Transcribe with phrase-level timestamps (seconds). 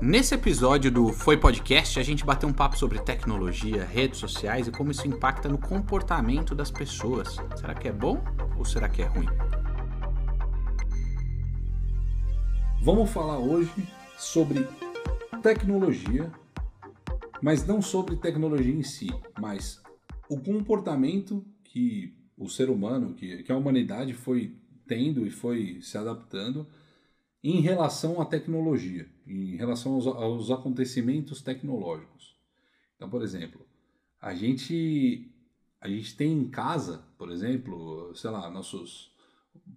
[0.00, 4.70] Nesse episódio do Foi Podcast, a gente bateu um papo sobre tecnologia, redes sociais e
[4.70, 7.36] como isso impacta no comportamento das pessoas.
[7.56, 8.22] Será que é bom
[8.58, 9.26] ou será que é ruim?
[12.82, 13.72] Vamos falar hoje
[14.18, 14.68] sobre
[15.42, 16.30] tecnologia,
[17.42, 19.08] mas não sobre tecnologia em si,
[19.40, 19.82] mas
[20.28, 24.54] o comportamento que o ser humano, que, que a humanidade foi
[24.86, 26.66] tendo e foi se adaptando
[27.48, 32.36] em relação à tecnologia, em relação aos, aos acontecimentos tecnológicos.
[32.96, 33.64] Então, por exemplo,
[34.20, 35.30] a gente
[35.80, 39.14] a gente tem em casa, por exemplo, sei lá, nossos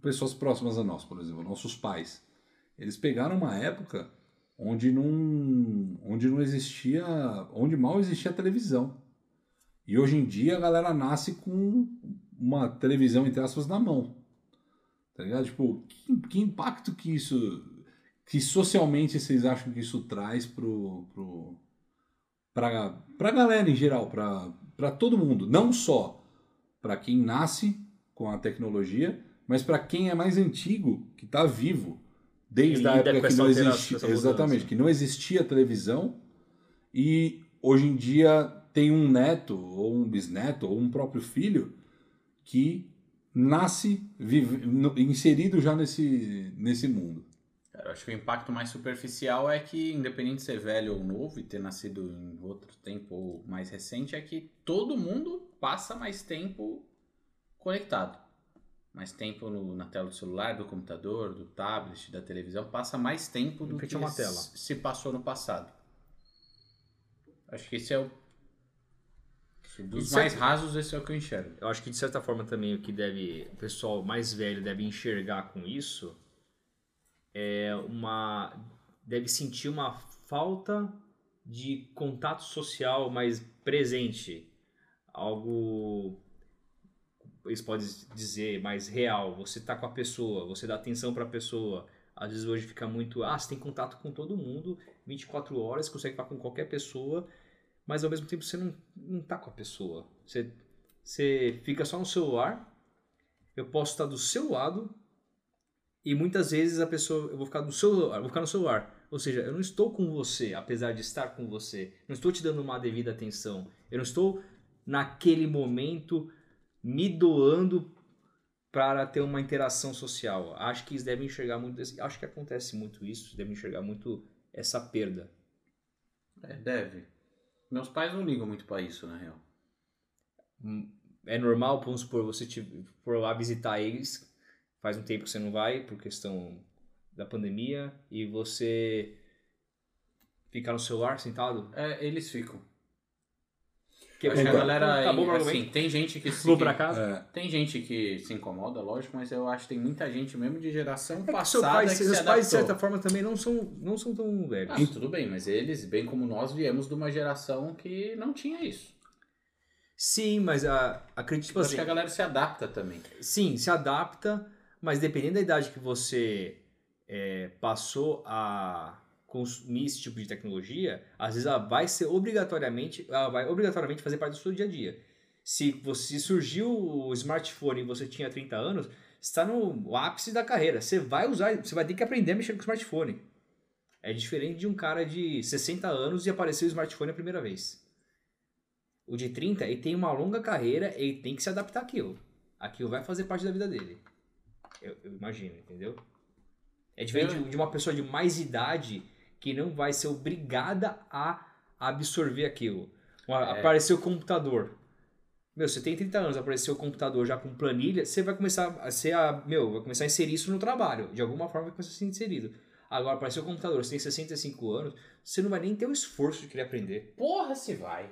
[0.02, 2.26] pessoas próximas a nós, por exemplo, nossos pais.
[2.76, 4.10] Eles pegaram uma época
[4.58, 7.06] onde não onde não existia,
[7.54, 8.98] onde mal existia televisão.
[9.86, 11.88] E hoje em dia a galera nasce com
[12.36, 14.19] uma televisão entre aspas na mão.
[15.20, 15.44] Tá ligado?
[15.44, 17.62] Tipo, que, que impacto que isso.
[18.26, 21.06] Que socialmente vocês acham que isso traz pro.
[21.14, 21.58] pro
[22.54, 25.46] pra, pra galera em geral, pra, pra todo mundo.
[25.46, 26.24] Não só
[26.82, 27.78] para quem nasce
[28.16, 32.00] com a tecnologia, mas para quem é mais antigo, que está vivo,
[32.50, 33.98] desde a época que não existia.
[34.08, 36.16] Exatamente, que não existia televisão
[36.94, 41.74] e hoje em dia tem um neto, ou um bisneto, ou um próprio filho
[42.46, 42.90] que
[43.40, 44.68] nasce vive,
[45.02, 47.26] inserido já nesse, nesse mundo.
[47.74, 51.40] Eu acho que o impacto mais superficial é que, independente de ser velho ou novo
[51.40, 56.22] e ter nascido em outro tempo ou mais recente, é que todo mundo passa mais
[56.22, 56.86] tempo
[57.58, 58.20] conectado.
[58.94, 63.28] Mais tempo no, na tela do celular, do computador, do tablet, da televisão, passa mais
[63.28, 64.34] tempo do que uma tela.
[64.34, 65.72] se passou no passado.
[67.48, 68.12] Acho que esse é o
[69.84, 71.56] dos mais rasos, esse é o que eu enxergo.
[71.60, 74.84] Eu acho que de certa forma também o que deve o pessoal mais velho deve
[74.84, 76.16] enxergar com isso
[77.34, 78.54] é uma
[79.06, 79.94] deve sentir uma
[80.28, 80.92] falta
[81.46, 84.48] de contato social mais presente,
[85.12, 86.22] algo
[87.46, 89.36] eles podem dizer mais real.
[89.36, 91.88] Você tá com a pessoa, você dá atenção para a pessoa.
[92.16, 94.78] Às vezes hoje fica muito, ah, você tem contato com todo mundo,
[95.08, 97.28] 24 horas, consegue falar com qualquer pessoa
[97.90, 100.06] mas ao mesmo tempo você não, não tá com a pessoa.
[100.24, 100.54] Você,
[101.04, 102.72] você fica só no celular,
[103.56, 104.94] eu posso estar do seu lado
[106.06, 108.96] e muitas vezes a pessoa, eu vou ficar do seu, vou ficar no celular.
[109.10, 111.92] Ou seja, eu não estou com você, apesar de estar com você.
[112.08, 113.68] Não estou te dando uma devida atenção.
[113.90, 114.44] Eu não estou
[114.86, 116.32] naquele momento
[116.84, 117.92] me doando
[118.72, 120.56] para ter uma interação social.
[120.58, 124.24] Acho que eles devem enxergar muito, acho que acontece muito isso, devem enxergar muito
[124.54, 125.28] essa perda.
[126.44, 127.19] É, deve.
[127.70, 129.40] Meus pais não ligam muito para isso, na real.
[131.26, 132.48] É normal, vamos supor, você
[133.04, 134.34] for lá visitar eles,
[134.82, 136.64] faz um tempo que você não vai, por questão
[137.12, 139.18] da pandemia, e você
[140.50, 141.72] fica no celular sentado?
[141.76, 142.60] É, eles ficam.
[144.20, 147.02] Que a galera acabou assim, tem gente que se para casa.
[147.02, 147.32] É.
[147.32, 150.70] Tem gente que se incomoda, lógico, mas eu acho que tem muita gente mesmo de
[150.74, 153.98] geração é passada pai, que seus se pais de certa forma também não são não
[153.98, 154.76] são tão velhos.
[154.76, 158.62] Ah, tudo bem, mas eles, bem como nós, viemos de uma geração que não tinha
[158.62, 158.94] isso.
[159.96, 163.02] Sim, mas a acredito tipo assim, acho que a galera se adapta também.
[163.22, 164.46] Sim, se adapta,
[164.82, 166.58] mas dependendo da idade que você
[167.08, 169.00] é, passou a
[169.30, 174.18] consumir esse tipo de tecnologia, às vezes ela vai ser obrigatoriamente, ela vai obrigatoriamente fazer
[174.18, 175.00] parte do seu dia a dia.
[175.44, 178.90] Se você surgiu o smartphone e você tinha 30 anos,
[179.22, 180.82] está no ápice da carreira.
[180.82, 183.22] Você vai usar, você vai ter que aprender a mexer com o smartphone.
[184.02, 187.84] É diferente de um cara de 60 anos e aparecer o smartphone a primeira vez.
[189.06, 192.18] O de 30, ele tem uma longa carreira, ele tem que se adaptar àquilo.
[192.60, 194.00] Aquilo vai fazer parte da vida dele.
[194.82, 195.96] Eu, eu imagino, entendeu?
[196.96, 197.44] É diferente eu...
[197.44, 199.04] de uma pessoa de mais idade
[199.40, 201.46] que não vai ser obrigada a
[201.80, 202.90] absorver aquilo.
[203.28, 203.34] É.
[203.34, 204.76] Apareceu o computador.
[205.56, 208.92] Meu, você tem 30 anos, apareceu o computador já com planilha, você vai começar a
[208.92, 211.10] ser a, meu, vai começar a inserir isso no trabalho.
[211.14, 212.54] De alguma forma vai começar a ser inserido.
[212.90, 214.94] Agora apareceu o computador, você tem 65 anos,
[215.24, 217.14] você não vai nem ter o esforço de querer aprender.
[217.18, 218.10] Porra, se vai.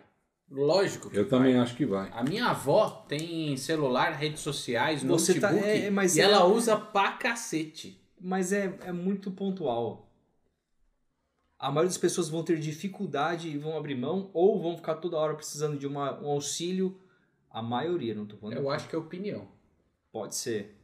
[0.50, 1.30] Lógico que Eu vai.
[1.30, 2.10] também acho que vai.
[2.14, 6.24] A minha avó tem celular, redes sociais, Você tá- notebook, tá, é, mas e é,
[6.26, 8.02] ela usa pra cacete.
[8.20, 10.07] Mas é, é muito pontual
[11.60, 15.18] a maioria das pessoas vão ter dificuldade e vão abrir mão ou vão ficar toda
[15.18, 17.00] hora precisando de uma, um auxílio.
[17.50, 18.58] A maioria, não estou falando.
[18.58, 19.48] Eu acho que é opinião.
[20.12, 20.78] Pode ser.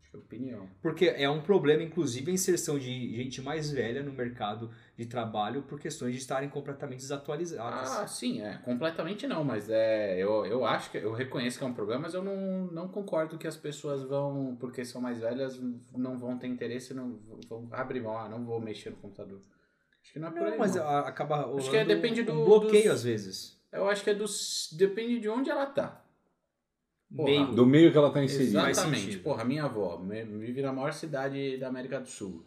[0.00, 0.68] Acho que é opinião.
[0.82, 5.62] Porque é um problema, inclusive, a inserção de gente mais velha no mercado de trabalho
[5.62, 7.92] por questões de estarem completamente desatualizadas.
[7.92, 8.58] Ah, sim, é.
[8.64, 10.18] Completamente não, mas é.
[10.18, 10.98] Eu, eu acho que.
[10.98, 14.56] Eu reconheço que é um problema, mas eu não, não concordo que as pessoas vão,
[14.58, 15.60] porque são mais velhas,
[15.94, 19.40] não vão ter interesse, não vão abrir mão, ah, não vou mexer no computador.
[20.04, 20.58] Acho que não é por Não, aí.
[20.58, 20.86] mas não.
[20.98, 23.58] acaba Acho que é- depende um do- bloqueio dos- às vezes.
[23.72, 24.68] Eu acho que é dos.
[24.72, 26.04] Depende de onde ela tá.
[27.14, 27.46] Porra, Meio.
[27.54, 28.68] Do meio que ela tá inserida.
[28.70, 29.18] Exatamente.
[29.18, 32.44] Porra, minha avó vive na maior cidade da América do Sul.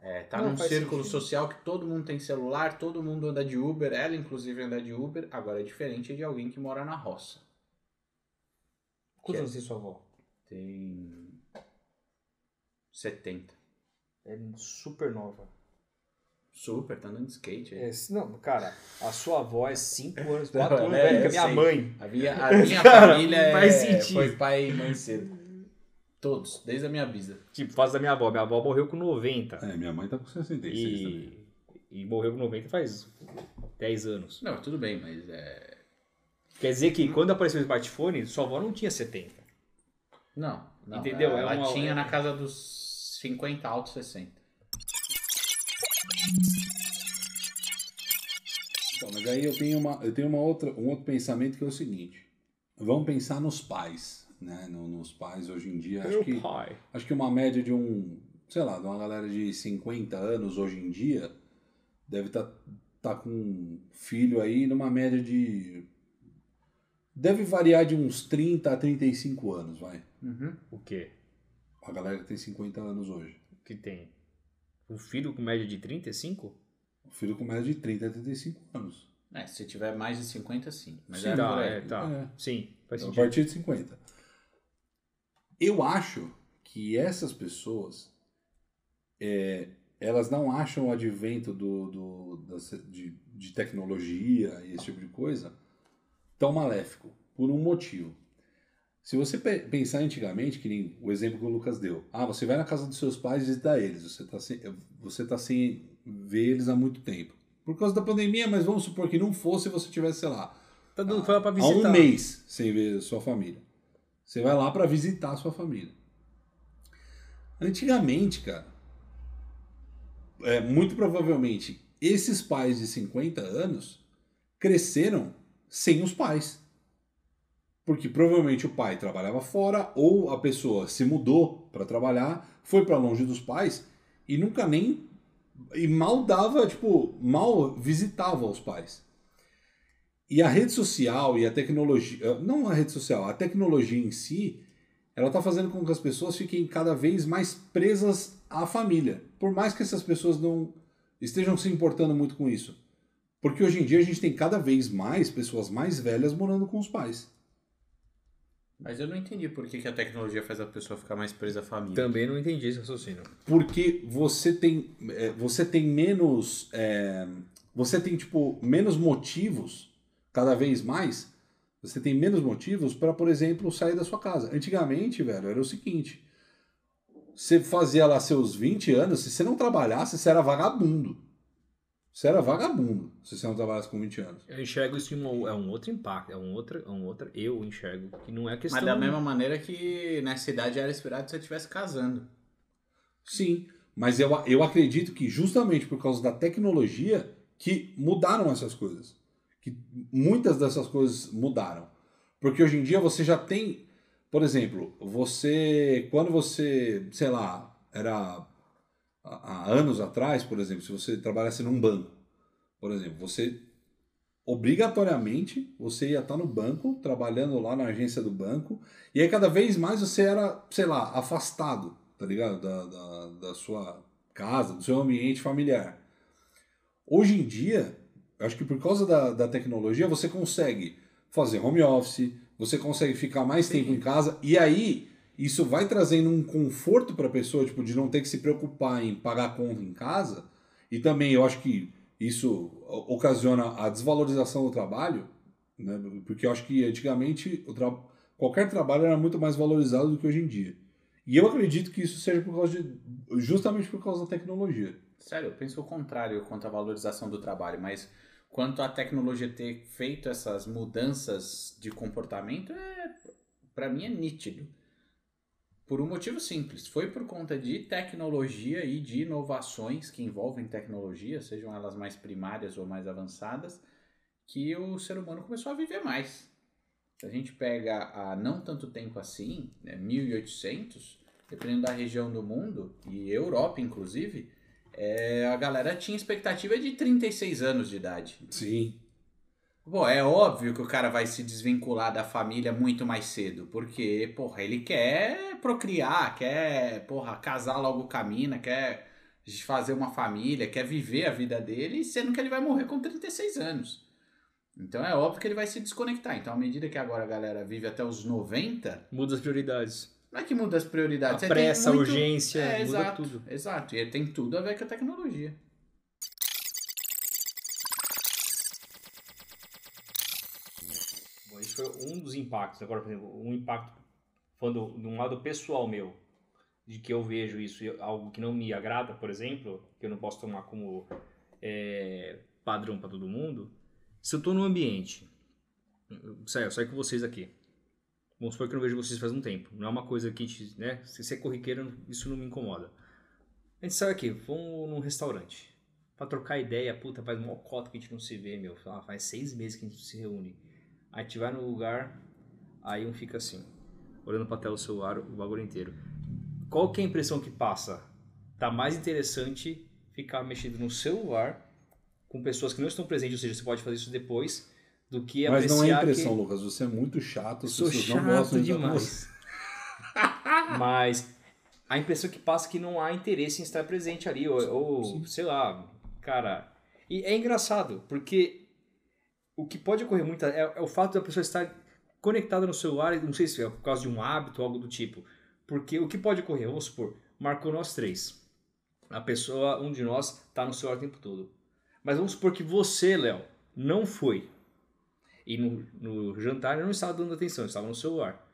[0.00, 1.20] É, tá Não, num círculo sentido.
[1.20, 4.92] social que todo mundo tem celular, todo mundo anda de Uber, ela inclusive anda de
[4.92, 5.28] Uber.
[5.30, 7.40] Agora é diferente de alguém que mora na roça.
[9.20, 10.00] Quantos anos tem sua avó?
[10.48, 11.28] Tem
[12.92, 13.54] 70.
[14.24, 15.48] É super nova.
[16.60, 17.72] Super, tá andando de skate.
[17.74, 17.82] aí.
[17.82, 21.22] É, não, cara, a sua avó é 5 anos, Não, 4 anos é, velho que
[21.22, 21.54] a eu minha sei.
[21.54, 21.96] mãe.
[22.00, 24.12] A minha, a minha Cara, família é, faz sentido.
[24.14, 25.38] foi pai e mãe cedo.
[26.20, 27.38] Todos, desde a minha bisa.
[27.52, 28.28] Tipo, faz da minha avó.
[28.30, 29.54] Minha avó morreu com 90.
[29.56, 31.38] É, minha mãe tá com 66 também.
[31.92, 33.06] E, e morreu com 90 faz
[33.78, 34.42] 10 anos.
[34.42, 35.78] Não, tudo bem, mas é.
[36.58, 39.30] Quer dizer que quando apareceu o smartphone, sua avó não tinha 70.
[40.34, 40.98] Não, não.
[40.98, 41.30] Entendeu?
[41.38, 44.37] Ela, É uma- tinha é- na casa dos 50 altos 60.
[48.96, 51.66] Então, mas aí eu tenho, uma, eu tenho uma outra, um outro pensamento que é
[51.66, 52.26] o seguinte.
[52.76, 54.66] Vamos pensar nos pais, né?
[54.70, 56.04] No- nos pais hoje em dia.
[56.04, 56.76] Acho que, pai.
[56.92, 58.18] acho que uma média de um,
[58.48, 61.30] sei lá, de uma galera de 50 anos hoje em dia
[62.08, 62.50] deve estar
[63.00, 65.86] tá, com um filho aí numa média de...
[67.14, 70.02] Deve variar de uns 30 a 35 anos, vai.
[70.22, 70.56] Uhum.
[70.70, 71.12] O quê?
[71.82, 73.36] A galera que tem 50 anos hoje.
[73.64, 74.08] Que tem?
[74.88, 76.54] Um filho com média de 35?
[77.04, 79.08] O filho com média de 30 a 35 anos.
[79.34, 80.98] É, se tiver mais de 50, sim.
[81.06, 82.10] Mas Sim, é tá, é, tá.
[82.10, 82.28] É.
[82.38, 83.20] Sim, faz A sentido.
[83.22, 83.98] partir de 50.
[85.60, 86.32] Eu acho
[86.64, 88.10] que essas pessoas
[89.20, 89.68] é,
[90.00, 95.08] elas não acham o advento do, do, das- de, de tecnologia e esse tipo de
[95.08, 95.52] coisa
[96.38, 98.14] tão maléfico, por um motivo.
[99.08, 102.44] Se você pe- pensar antigamente, que nem o exemplo que o Lucas deu, ah, você
[102.44, 104.60] vai na casa dos seus pais visitar eles, você está sem,
[105.00, 107.32] você tá sem ver eles há muito tempo.
[107.64, 110.54] Por causa da pandemia, mas vamos supor que não fosse você tivesse, sei lá,
[110.94, 111.88] Tá dando pra há visitar.
[111.88, 113.62] um mês sem ver sua família.
[114.26, 115.94] Você vai lá para visitar a sua família.
[117.58, 118.66] Antigamente, cara,
[120.42, 124.04] é, muito provavelmente esses pais de 50 anos
[124.60, 125.34] cresceram
[125.66, 126.60] sem os pais.
[127.88, 132.98] Porque provavelmente o pai trabalhava fora ou a pessoa se mudou para trabalhar, foi para
[132.98, 133.82] longe dos pais
[134.28, 135.08] e nunca nem
[135.74, 139.02] e mal dava, tipo, mal visitava os pais.
[140.28, 144.60] E a rede social e a tecnologia, não a rede social, a tecnologia em si,
[145.16, 149.24] ela está fazendo com que as pessoas fiquem cada vez mais presas à família.
[149.38, 150.74] Por mais que essas pessoas não
[151.22, 152.78] estejam se importando muito com isso.
[153.40, 156.78] Porque hoje em dia a gente tem cada vez mais pessoas mais velhas morando com
[156.78, 157.37] os pais.
[158.78, 161.60] Mas eu não entendi por que, que a tecnologia faz a pessoa ficar mais presa
[161.60, 161.96] à família.
[161.96, 163.22] Também não entendi esse raciocínio.
[163.44, 166.68] Porque você tem, é, você tem menos.
[166.72, 167.26] é,
[167.74, 169.92] você tem, tipo, menos motivos,
[170.32, 171.32] cada vez mais.
[171.82, 174.54] Você tem menos motivos para, por exemplo, sair da sua casa.
[174.54, 176.24] Antigamente, velho, era o seguinte:
[177.34, 181.16] você fazia lá seus 20 anos, se você não trabalhasse, você era vagabundo.
[182.18, 184.42] Você era vagabundo se você não trabalhasse com 20 anos.
[184.48, 187.30] Eu enxergo isso em um, é um outro impacto, é um outro, é um outro.
[187.32, 188.80] Eu enxergo que não é questão.
[188.80, 192.26] Mas da mesma maneira que nessa idade era esperado que você estivesse casando.
[193.24, 199.14] Sim, mas eu, eu acredito que justamente por causa da tecnologia que mudaram essas coisas.
[199.62, 199.78] Que
[200.12, 201.88] muitas dessas coisas mudaram.
[202.40, 203.86] Porque hoje em dia você já tem,
[204.28, 208.44] por exemplo, você quando você, sei lá, era
[209.42, 212.10] há anos atrás, por exemplo, se você trabalhasse num banco,
[212.80, 213.60] por exemplo, você
[214.46, 218.80] obrigatoriamente você ia estar no banco, trabalhando lá na agência do banco,
[219.14, 222.58] e aí cada vez mais você era, sei lá, afastado, tá ligado?
[222.58, 226.00] Da, da, da sua casa, do seu ambiente familiar.
[227.06, 227.98] Hoje em dia,
[228.38, 230.96] eu acho que por causa da, da tecnologia, você consegue
[231.30, 233.80] fazer home office, você consegue ficar mais Sim.
[233.80, 237.94] tempo em casa, e aí isso vai trazendo um conforto para a pessoa, tipo, de
[237.94, 240.44] não ter que se preocupar em pagar conta em casa,
[240.90, 242.72] e também eu acho que isso
[243.06, 245.28] ocasiona a desvalorização do trabalho,
[245.78, 245.96] né?
[246.26, 247.96] porque eu acho que antigamente tra-
[248.36, 250.76] qualquer trabalho era muito mais valorizado do que hoje em dia.
[251.24, 252.98] E eu acredito que isso seja por causa de,
[253.36, 254.98] justamente por causa da tecnologia.
[255.20, 258.10] Sério, eu penso o contrário quanto à valorização do trabalho, mas
[258.48, 263.14] quanto à tecnologia ter feito essas mudanças de comportamento, é,
[263.74, 264.66] para mim é nítido.
[265.88, 271.40] Por um motivo simples, foi por conta de tecnologia e de inovações que envolvem tecnologia,
[271.40, 273.82] sejam elas mais primárias ou mais avançadas,
[274.46, 276.46] que o ser humano começou a viver mais.
[277.18, 281.18] Se a gente pega há não tanto tempo assim, né, 1800,
[281.48, 284.50] dependendo da região do mundo, e Europa inclusive,
[284.92, 288.38] é, a galera tinha expectativa de 36 anos de idade.
[288.50, 289.00] Sim.
[289.90, 294.32] Pô, é óbvio que o cara vai se desvincular da família muito mais cedo, porque,
[294.36, 299.08] porra, ele quer procriar, quer, porra, casar logo com a mina, quer
[299.64, 303.56] fazer uma família, quer viver a vida dele, sendo que ele vai morrer com 36
[303.56, 304.06] anos.
[304.78, 306.36] Então é óbvio que ele vai se desconectar.
[306.36, 310.14] Então, à medida que agora a galera vive até os 90, Muda as prioridades.
[310.30, 311.44] não é que muda as prioridades.
[311.44, 313.42] A pressa, a muito- urgência, é, muda exato, tudo.
[313.50, 315.54] Exato, e tem tudo a ver com a tecnologia.
[321.50, 322.82] Bom, esse foi um dos impactos.
[322.82, 324.00] Agora, por exemplo, um impacto,
[324.58, 326.14] falando de um lado pessoal meu,
[326.86, 330.16] de que eu vejo isso, algo que não me agrada, por exemplo, que eu não
[330.16, 331.06] posso tomar como
[331.62, 333.70] é, padrão para todo mundo.
[334.20, 335.30] Se eu estou num ambiente,
[336.46, 337.50] sai, eu com vocês aqui.
[338.40, 339.70] Vamos supor que eu não vejo vocês faz um tempo.
[339.74, 341.04] Não é uma coisa que gente, né?
[341.04, 342.90] Se você é corriqueiro, isso não me incomoda.
[343.80, 345.74] A gente sai aqui, vamos num restaurante.
[346.16, 348.76] Pra trocar ideia, puta, faz mó cota que a gente não se vê, meu.
[348.76, 350.56] Faz seis meses que a gente se reúne.
[351.18, 352.16] Aí vai no lugar,
[352.80, 353.64] aí um fica assim,
[354.24, 355.92] olhando pra tela do celular o bagulho inteiro.
[356.70, 358.04] Qual que é a impressão que passa?
[358.56, 361.74] Tá mais interessante ficar mexendo no celular
[362.28, 364.70] com pessoas que não estão presentes, ou seja, você pode fazer isso depois,
[365.10, 366.40] do que Mas não é apreciar impressão, que...
[366.40, 366.62] Lucas.
[366.62, 368.78] Você é muito chato, as Sou pessoas não chato de você.
[368.78, 369.28] demais.
[370.78, 371.34] Mas
[371.88, 375.26] a impressão que passa é que não há interesse em estar presente ali, ou, ou,
[375.26, 375.84] sei lá,
[376.20, 376.72] cara.
[377.10, 378.57] E é engraçado, porque
[379.58, 381.74] o que pode ocorrer muito é, é o fato da pessoa estar
[382.20, 384.86] conectada no celular, não sei se é por causa de um hábito ou algo do
[384.86, 385.24] tipo.
[385.66, 388.40] Porque o que pode ocorrer, vamos supor, marcou nós três.
[389.10, 391.50] A pessoa, um de nós, tá no celular o tempo todo.
[392.04, 393.42] Mas vamos supor que você, Léo,
[393.74, 394.48] não foi.
[395.44, 398.48] E no, no jantar eu não estava dando atenção, eu estava no celular.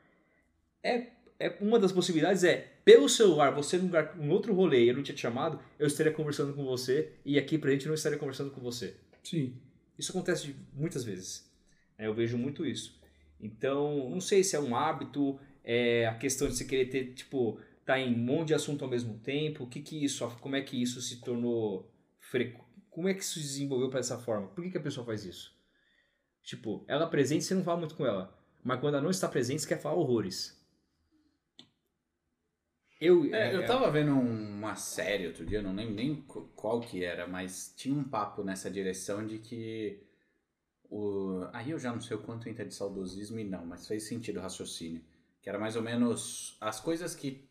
[0.82, 1.08] É,
[1.38, 5.02] é uma das possibilidades é, pelo celular, você num lugar, um outro rolê, eu não
[5.02, 8.50] tinha te chamado, eu estaria conversando com você e aqui pra gente não estaria conversando
[8.50, 8.96] com você.
[9.22, 9.54] Sim.
[9.98, 11.50] Isso acontece muitas vezes.
[11.96, 13.00] É, eu vejo muito isso.
[13.40, 17.60] Então, não sei se é um hábito, é a questão de você querer ter, tipo,
[17.84, 19.64] tá em um monte de assunto ao mesmo tempo.
[19.64, 22.64] O que que isso, como é que isso se tornou frequ...
[22.90, 24.48] Como é que isso se desenvolveu para essa forma?
[24.48, 25.52] Por que, que a pessoa faz isso?
[26.42, 28.38] Tipo, ela presente, você não fala muito com ela.
[28.62, 30.63] Mas quando ela não está presente, você quer falar horrores.
[33.00, 37.04] Eu, É, eu tava vendo uma série outro dia, não lembro nem qu- qual que
[37.04, 40.00] era, mas tinha um papo nessa direção de que
[40.90, 41.46] o...
[41.52, 44.38] aí eu já não sei o quanto entra de saudosismo e não, mas fez sentido
[44.38, 45.02] o raciocínio,
[45.42, 47.48] que era mais ou menos as coisas que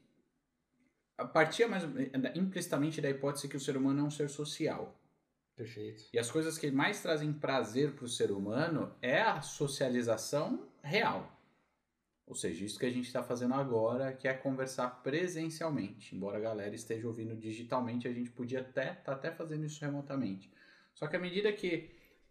[1.17, 1.83] a partir mais
[2.35, 4.99] implicitamente da hipótese que o ser humano é um ser social.
[5.55, 6.03] Perfeito.
[6.11, 11.31] E as coisas que mais trazem prazer para o ser humano é a socialização real.
[12.25, 16.15] Ou seja, isso que a gente está fazendo agora, que é conversar presencialmente.
[16.15, 20.51] Embora a galera esteja ouvindo digitalmente, a gente podia até estar até fazendo isso remotamente.
[20.93, 21.89] Só que à medida que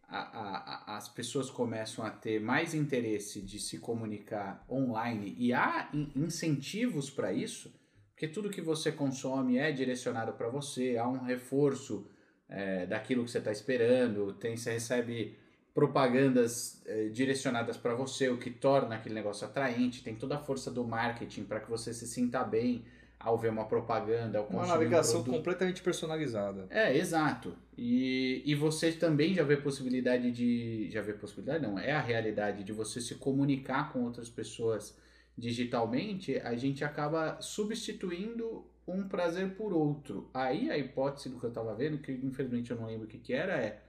[0.08, 5.88] a- a- as pessoas começam a ter mais interesse de se comunicar online e há
[5.92, 7.72] in- incentivos para isso,
[8.10, 12.06] porque tudo que você consome é direcionado para você, há um reforço
[12.54, 15.38] é, daquilo que você está esperando, tem, você recebe
[15.74, 20.70] propagandas é, direcionadas para você, o que torna aquele negócio atraente, tem toda a força
[20.70, 22.84] do marketing para que você se sinta bem
[23.18, 25.36] ao ver uma propaganda, ao Uma consumir um navegação produto.
[25.36, 26.66] completamente personalizada.
[26.68, 27.56] É, exato.
[27.78, 30.90] E, e você também já vê possibilidade de.
[30.90, 31.78] Já vê possibilidade, não.
[31.78, 34.98] É a realidade de você se comunicar com outras pessoas
[35.38, 40.28] digitalmente, a gente acaba substituindo um prazer por outro.
[40.34, 43.18] Aí a hipótese do que eu tava vendo, que infelizmente eu não lembro o que,
[43.18, 43.80] que era, é.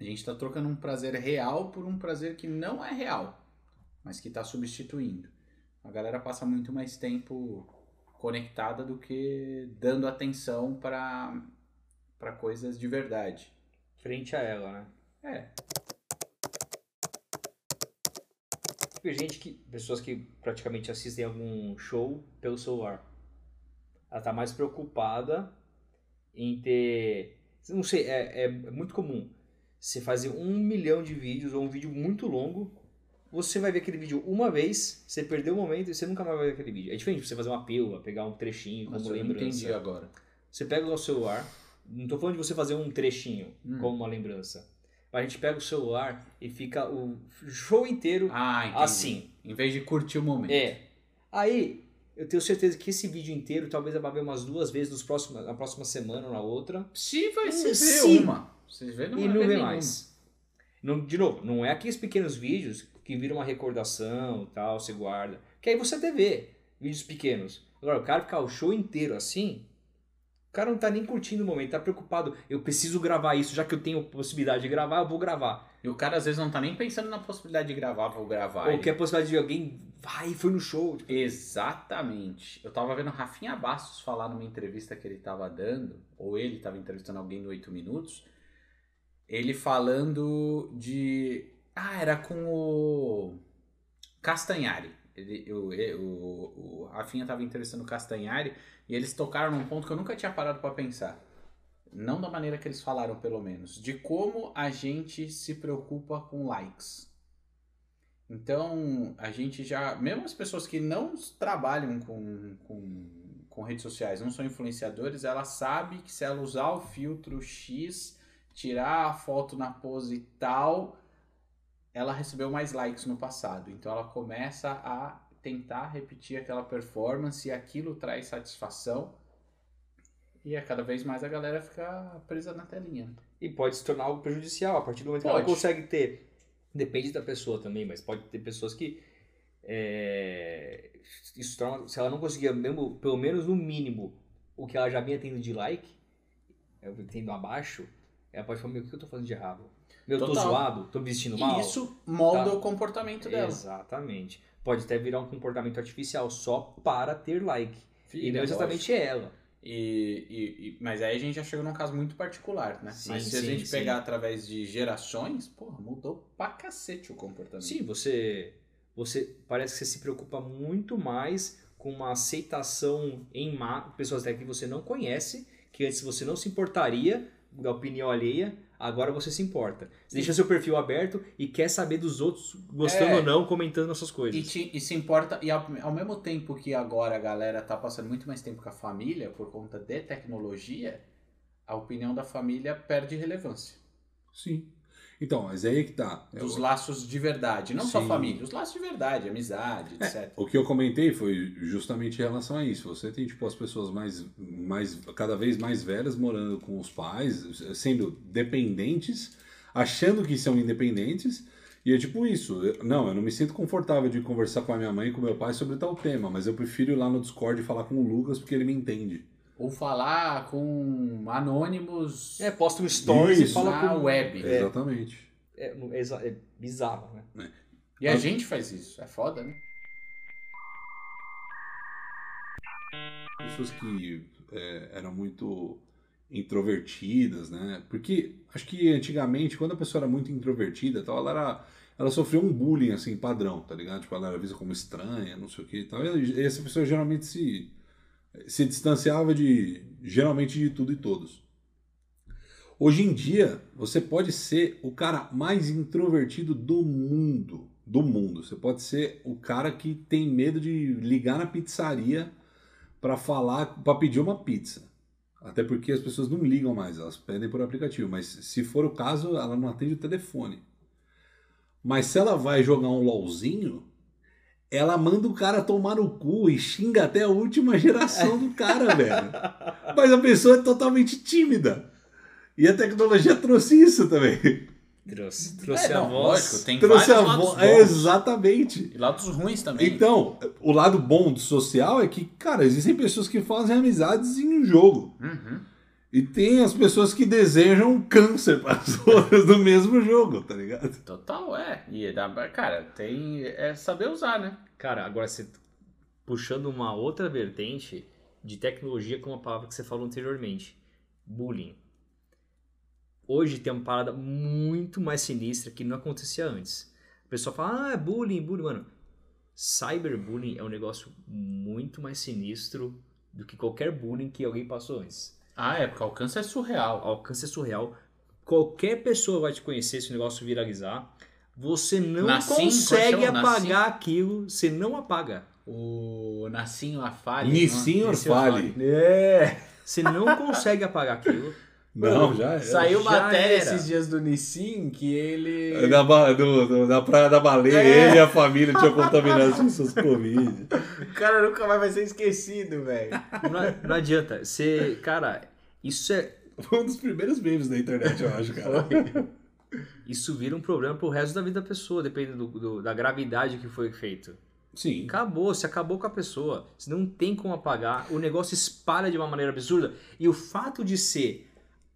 [0.00, 3.46] A gente tá trocando um prazer real por um prazer que não é real,
[4.02, 5.28] mas que tá substituindo.
[5.84, 7.66] A galera passa muito mais tempo
[8.14, 11.40] conectada do que dando atenção para
[12.18, 13.52] para coisas de verdade.
[13.98, 14.86] Frente a ela, né?
[15.22, 15.50] É,
[19.02, 19.52] Tem gente que.
[19.70, 23.04] Pessoas que praticamente assistem algum show pelo celular.
[24.10, 25.52] Ela tá mais preocupada
[26.34, 27.38] em ter.
[27.68, 29.30] Não sei, é, é muito comum.
[29.80, 32.70] Você fazer um milhão de vídeos ou um vídeo muito longo.
[33.32, 36.36] Você vai ver aquele vídeo uma vez, você perdeu o momento e você nunca mais
[36.36, 36.92] vai ver aquele vídeo.
[36.92, 39.44] É diferente de você fazer uma pílula, pegar um trechinho como eu lembrança.
[39.46, 40.10] entendi agora.
[40.50, 41.46] Você pega o celular,
[41.86, 43.78] não tô falando de você fazer um trechinho Hum.
[43.78, 44.68] como uma lembrança.
[45.12, 47.16] Mas a gente pega o celular e fica o
[47.48, 49.30] show inteiro Ah, assim.
[49.44, 50.50] Em vez de curtir o momento.
[50.50, 50.82] É.
[51.32, 51.84] Aí,
[52.20, 55.44] eu tenho certeza que esse vídeo inteiro talvez vai ver umas duas vezes nos próximos,
[55.44, 56.84] na próxima semana ou na outra.
[56.94, 58.18] Se vai se Hum, ver sim.
[58.22, 58.50] uma.
[58.68, 60.16] Se vê, não e não ver vê mais.
[60.82, 64.92] Não, de novo, não é aqueles pequenos vídeos que viram uma recordação e tal, você
[64.92, 65.40] guarda.
[65.60, 66.50] Que aí você até vê
[66.80, 67.62] vídeos pequenos.
[67.82, 69.64] Agora, o cara ficar o show inteiro assim,
[70.48, 72.36] O cara não tá nem curtindo o momento, tá preocupado.
[72.48, 75.72] Eu preciso gravar isso, já que eu tenho possibilidade de gravar, eu vou gravar.
[75.82, 78.64] E o cara às vezes não tá nem pensando na possibilidade de gravar, vou gravar.
[78.66, 80.96] Ou Ele- que a possibilidade de alguém vai, foi no show.
[80.96, 82.60] Tipo, Exatamente.
[82.64, 86.78] Eu tava vendo Rafinha Bastos falar numa entrevista que ele tava dando, ou ele tava
[86.78, 88.26] entrevistando alguém no 8 Minutos,
[89.28, 91.52] ele falando de.
[91.74, 93.38] Ah, era com o
[94.20, 94.92] Castanhari.
[95.16, 98.54] Ele, o, o, o Rafinha tava entrevistando o Castanhari
[98.88, 101.22] e eles tocaram num ponto que eu nunca tinha parado pra pensar.
[101.92, 103.74] Não da maneira que eles falaram, pelo menos.
[103.74, 107.09] De como a gente se preocupa com likes.
[108.30, 109.96] Então, a gente já.
[109.96, 113.06] Mesmo as pessoas que não trabalham com, com,
[113.50, 118.16] com redes sociais, não são influenciadores, ela sabe que se ela usar o filtro X,
[118.54, 120.96] tirar a foto na pose tal,
[121.92, 123.68] ela recebeu mais likes no passado.
[123.68, 129.12] Então, ela começa a tentar repetir aquela performance e aquilo traz satisfação.
[130.44, 133.12] E é cada vez mais a galera fica presa na telinha.
[133.40, 135.52] E pode se tornar algo prejudicial a partir do momento que ela Pode.
[135.52, 136.29] consegue ter.
[136.74, 139.02] Depende da pessoa também, mas pode ter pessoas que.
[139.64, 140.90] é,
[141.36, 141.58] isso
[141.88, 144.14] se ela não conseguir, mesmo, pelo menos no mínimo,
[144.56, 145.88] o que ela já vinha tendo de like,
[146.82, 147.86] eu tendo abaixo,
[148.32, 149.64] ela pode falar: Meu, o que eu tô fazendo de errado?
[150.06, 150.48] Meu, eu tô Total.
[150.48, 150.84] zoado?
[150.88, 151.58] Tô me vestindo mal?
[151.58, 152.52] E isso molda Tá.
[152.56, 153.48] o comportamento dela.
[153.48, 154.42] Exatamente.
[154.62, 157.76] Pode até virar um comportamento artificial só para ter like.
[158.12, 159.32] E não exatamente ela.
[159.62, 162.92] E, e- e- mas aí a gente já chegou num caso muito particular, né?
[162.92, 163.76] Sim, mas se a sim, gente sim.
[163.76, 167.64] pegar através de gerações, porra, mudou pra cacete o comportamento.
[167.66, 168.54] Sim, você,
[168.96, 174.34] você parece que você se preocupa muito mais com uma aceitação em má, pessoas até
[174.34, 179.30] que você não conhece, que antes você não se importaria da opinião alheia, agora você
[179.30, 179.90] se importa.
[180.08, 183.16] Você deixa seu perfil aberto e quer saber dos outros, gostando É.
[183.16, 184.50] ou não, comentando as suas E, coisas.
[184.50, 188.08] te- e se importa, e ao, ao mesmo tempo que agora a galera tá passando
[188.08, 191.00] muito mais tempo com a família por conta de tecnologia,
[191.66, 193.76] a opinião da família perde relevância.
[194.32, 194.66] Sim.
[195.20, 196.26] Então, mas aí que tá.
[196.32, 198.08] Dos Eu- laços de verdade, não só Sim.
[198.08, 200.32] família, os laços de verdade, amizade, etc.
[200.34, 202.88] O que eu comentei foi justamente em relação a isso.
[202.88, 207.46] Você tem tipo as pessoas mais, mais cada vez mais velhas morando com os pais,
[207.74, 209.36] sendo dependentes,
[209.74, 211.46] achando que são independentes.
[211.84, 212.62] E é tipo isso.
[212.64, 215.20] Eu- não, eu não me sinto confortável de conversar com a minha mãe e com
[215.20, 217.94] meu pai sobre tal tema, mas eu prefiro ir lá no Discord e falar com
[217.96, 219.24] o Lucas porque ele me entende.
[219.60, 224.04] Ou falar com anônimos É, posta um stories e fala na com...
[224.04, 224.42] web.
[224.42, 224.56] É.
[224.58, 225.30] Exatamente.
[225.56, 227.50] É, é é bizarro, né?
[228.00, 229.54] E a gente faz isso, é foda, né?
[233.50, 235.78] pessoas que é, eram muito
[236.30, 237.82] introvertidas, né?
[237.88, 241.66] Porque acho que antigamente, quando a pessoa era muito introvertida, tal, ela era,
[241.98, 244.02] ela sofreu um bullying assim padrão, tá ligado?
[244.02, 246.04] Tipo, ela era vista como estranha, não sei o que e tal.
[246.04, 247.70] E essa pessoa geralmente se
[248.46, 251.42] se distanciava de geralmente de tudo e todos.
[252.78, 258.42] Hoje em dia, você pode ser o cara mais introvertido do mundo, do mundo.
[258.42, 262.32] Você pode ser o cara que tem medo de ligar na pizzaria
[263.00, 264.88] para falar, para pedir uma pizza.
[265.42, 268.08] Até porque as pessoas não ligam mais, elas pedem por aplicativo.
[268.08, 270.62] Mas se for o caso, ela não atende o telefone.
[271.82, 273.89] Mas se ela vai jogar um LOLzinho,
[274.70, 278.94] ela manda o cara tomar no cu e xinga até a última geração do cara,
[278.96, 279.30] velho.
[279.96, 281.90] Mas a pessoa é totalmente tímida.
[282.56, 284.68] E a tecnologia trouxe isso também.
[285.08, 286.42] Trouxe, trouxe É, a não, voz.
[286.52, 287.56] lógico, tem trouxe a vários lados voz.
[287.56, 287.62] bons.
[287.64, 288.92] É, exatamente.
[288.94, 289.88] E lados ruins também.
[289.88, 294.60] Então, o lado bom do social é que, cara, existem pessoas que fazem amizades em
[294.60, 295.16] um jogo.
[295.20, 295.60] Uhum.
[296.12, 301.02] E tem as pessoas que desejam câncer para as outras do mesmo jogo, tá ligado?
[301.04, 301.84] Total, é.
[301.90, 303.44] E dá, cara, tem.
[303.44, 304.58] É saber usar, né?
[304.76, 305.48] Cara, agora você
[306.26, 308.06] puxando uma outra vertente
[308.42, 310.80] de tecnologia com uma palavra que você falou anteriormente,
[311.24, 311.76] bullying.
[313.26, 316.92] Hoje tem uma parada muito mais sinistra que não acontecia antes.
[317.26, 318.62] O pessoal fala, ah, é bullying, bullying.
[318.62, 318.86] Mano,
[319.54, 323.00] cyberbullying é um negócio muito mais sinistro
[323.32, 325.39] do que qualquer bullying que alguém passou antes.
[325.62, 327.02] Ah, é, porque o alcance é surreal.
[327.04, 327.94] O alcance é surreal.
[328.44, 331.08] Qualquer pessoa vai te conhecer se o negócio viralizar.
[331.56, 333.40] Você não Nassim, consegue chama?
[333.40, 335.44] apagar aquilo, você não apaga.
[335.66, 337.50] O Nassim Afali.
[337.52, 338.08] Nissim não?
[338.08, 338.66] Orfale.
[338.68, 338.74] Orfale.
[338.86, 339.56] É.
[339.84, 341.52] Você não consegue apagar aquilo.
[341.94, 342.58] Não, já é.
[342.60, 343.56] Saiu Já matéria era.
[343.56, 345.88] esses dias do Nissim que ele.
[345.88, 348.06] Da, ba- do, do- da Praia da Baleia, É.
[348.08, 350.66] ele e a família tinham contaminado as pessoas com Covid.
[351.10, 353.10] O cara nunca mais vai ser esquecido, velho.
[353.50, 354.44] Não, não adianta.
[354.44, 355.42] Você, cara,
[355.82, 356.36] isso é.
[356.60, 358.86] Foi um dos primeiros memes da internet, eu acho, cara.
[360.06, 363.58] Isso vira um problema pro resto da vida da pessoa, dependendo do- do- da gravidade
[363.58, 364.36] que foi feito.
[364.74, 365.04] Sim.
[365.04, 366.68] Acabou, se acabou com a pessoa.
[366.76, 368.06] Você não tem como apagar.
[368.12, 369.94] O negócio espalha de uma maneira absurda.
[370.18, 371.48] E o fato de ser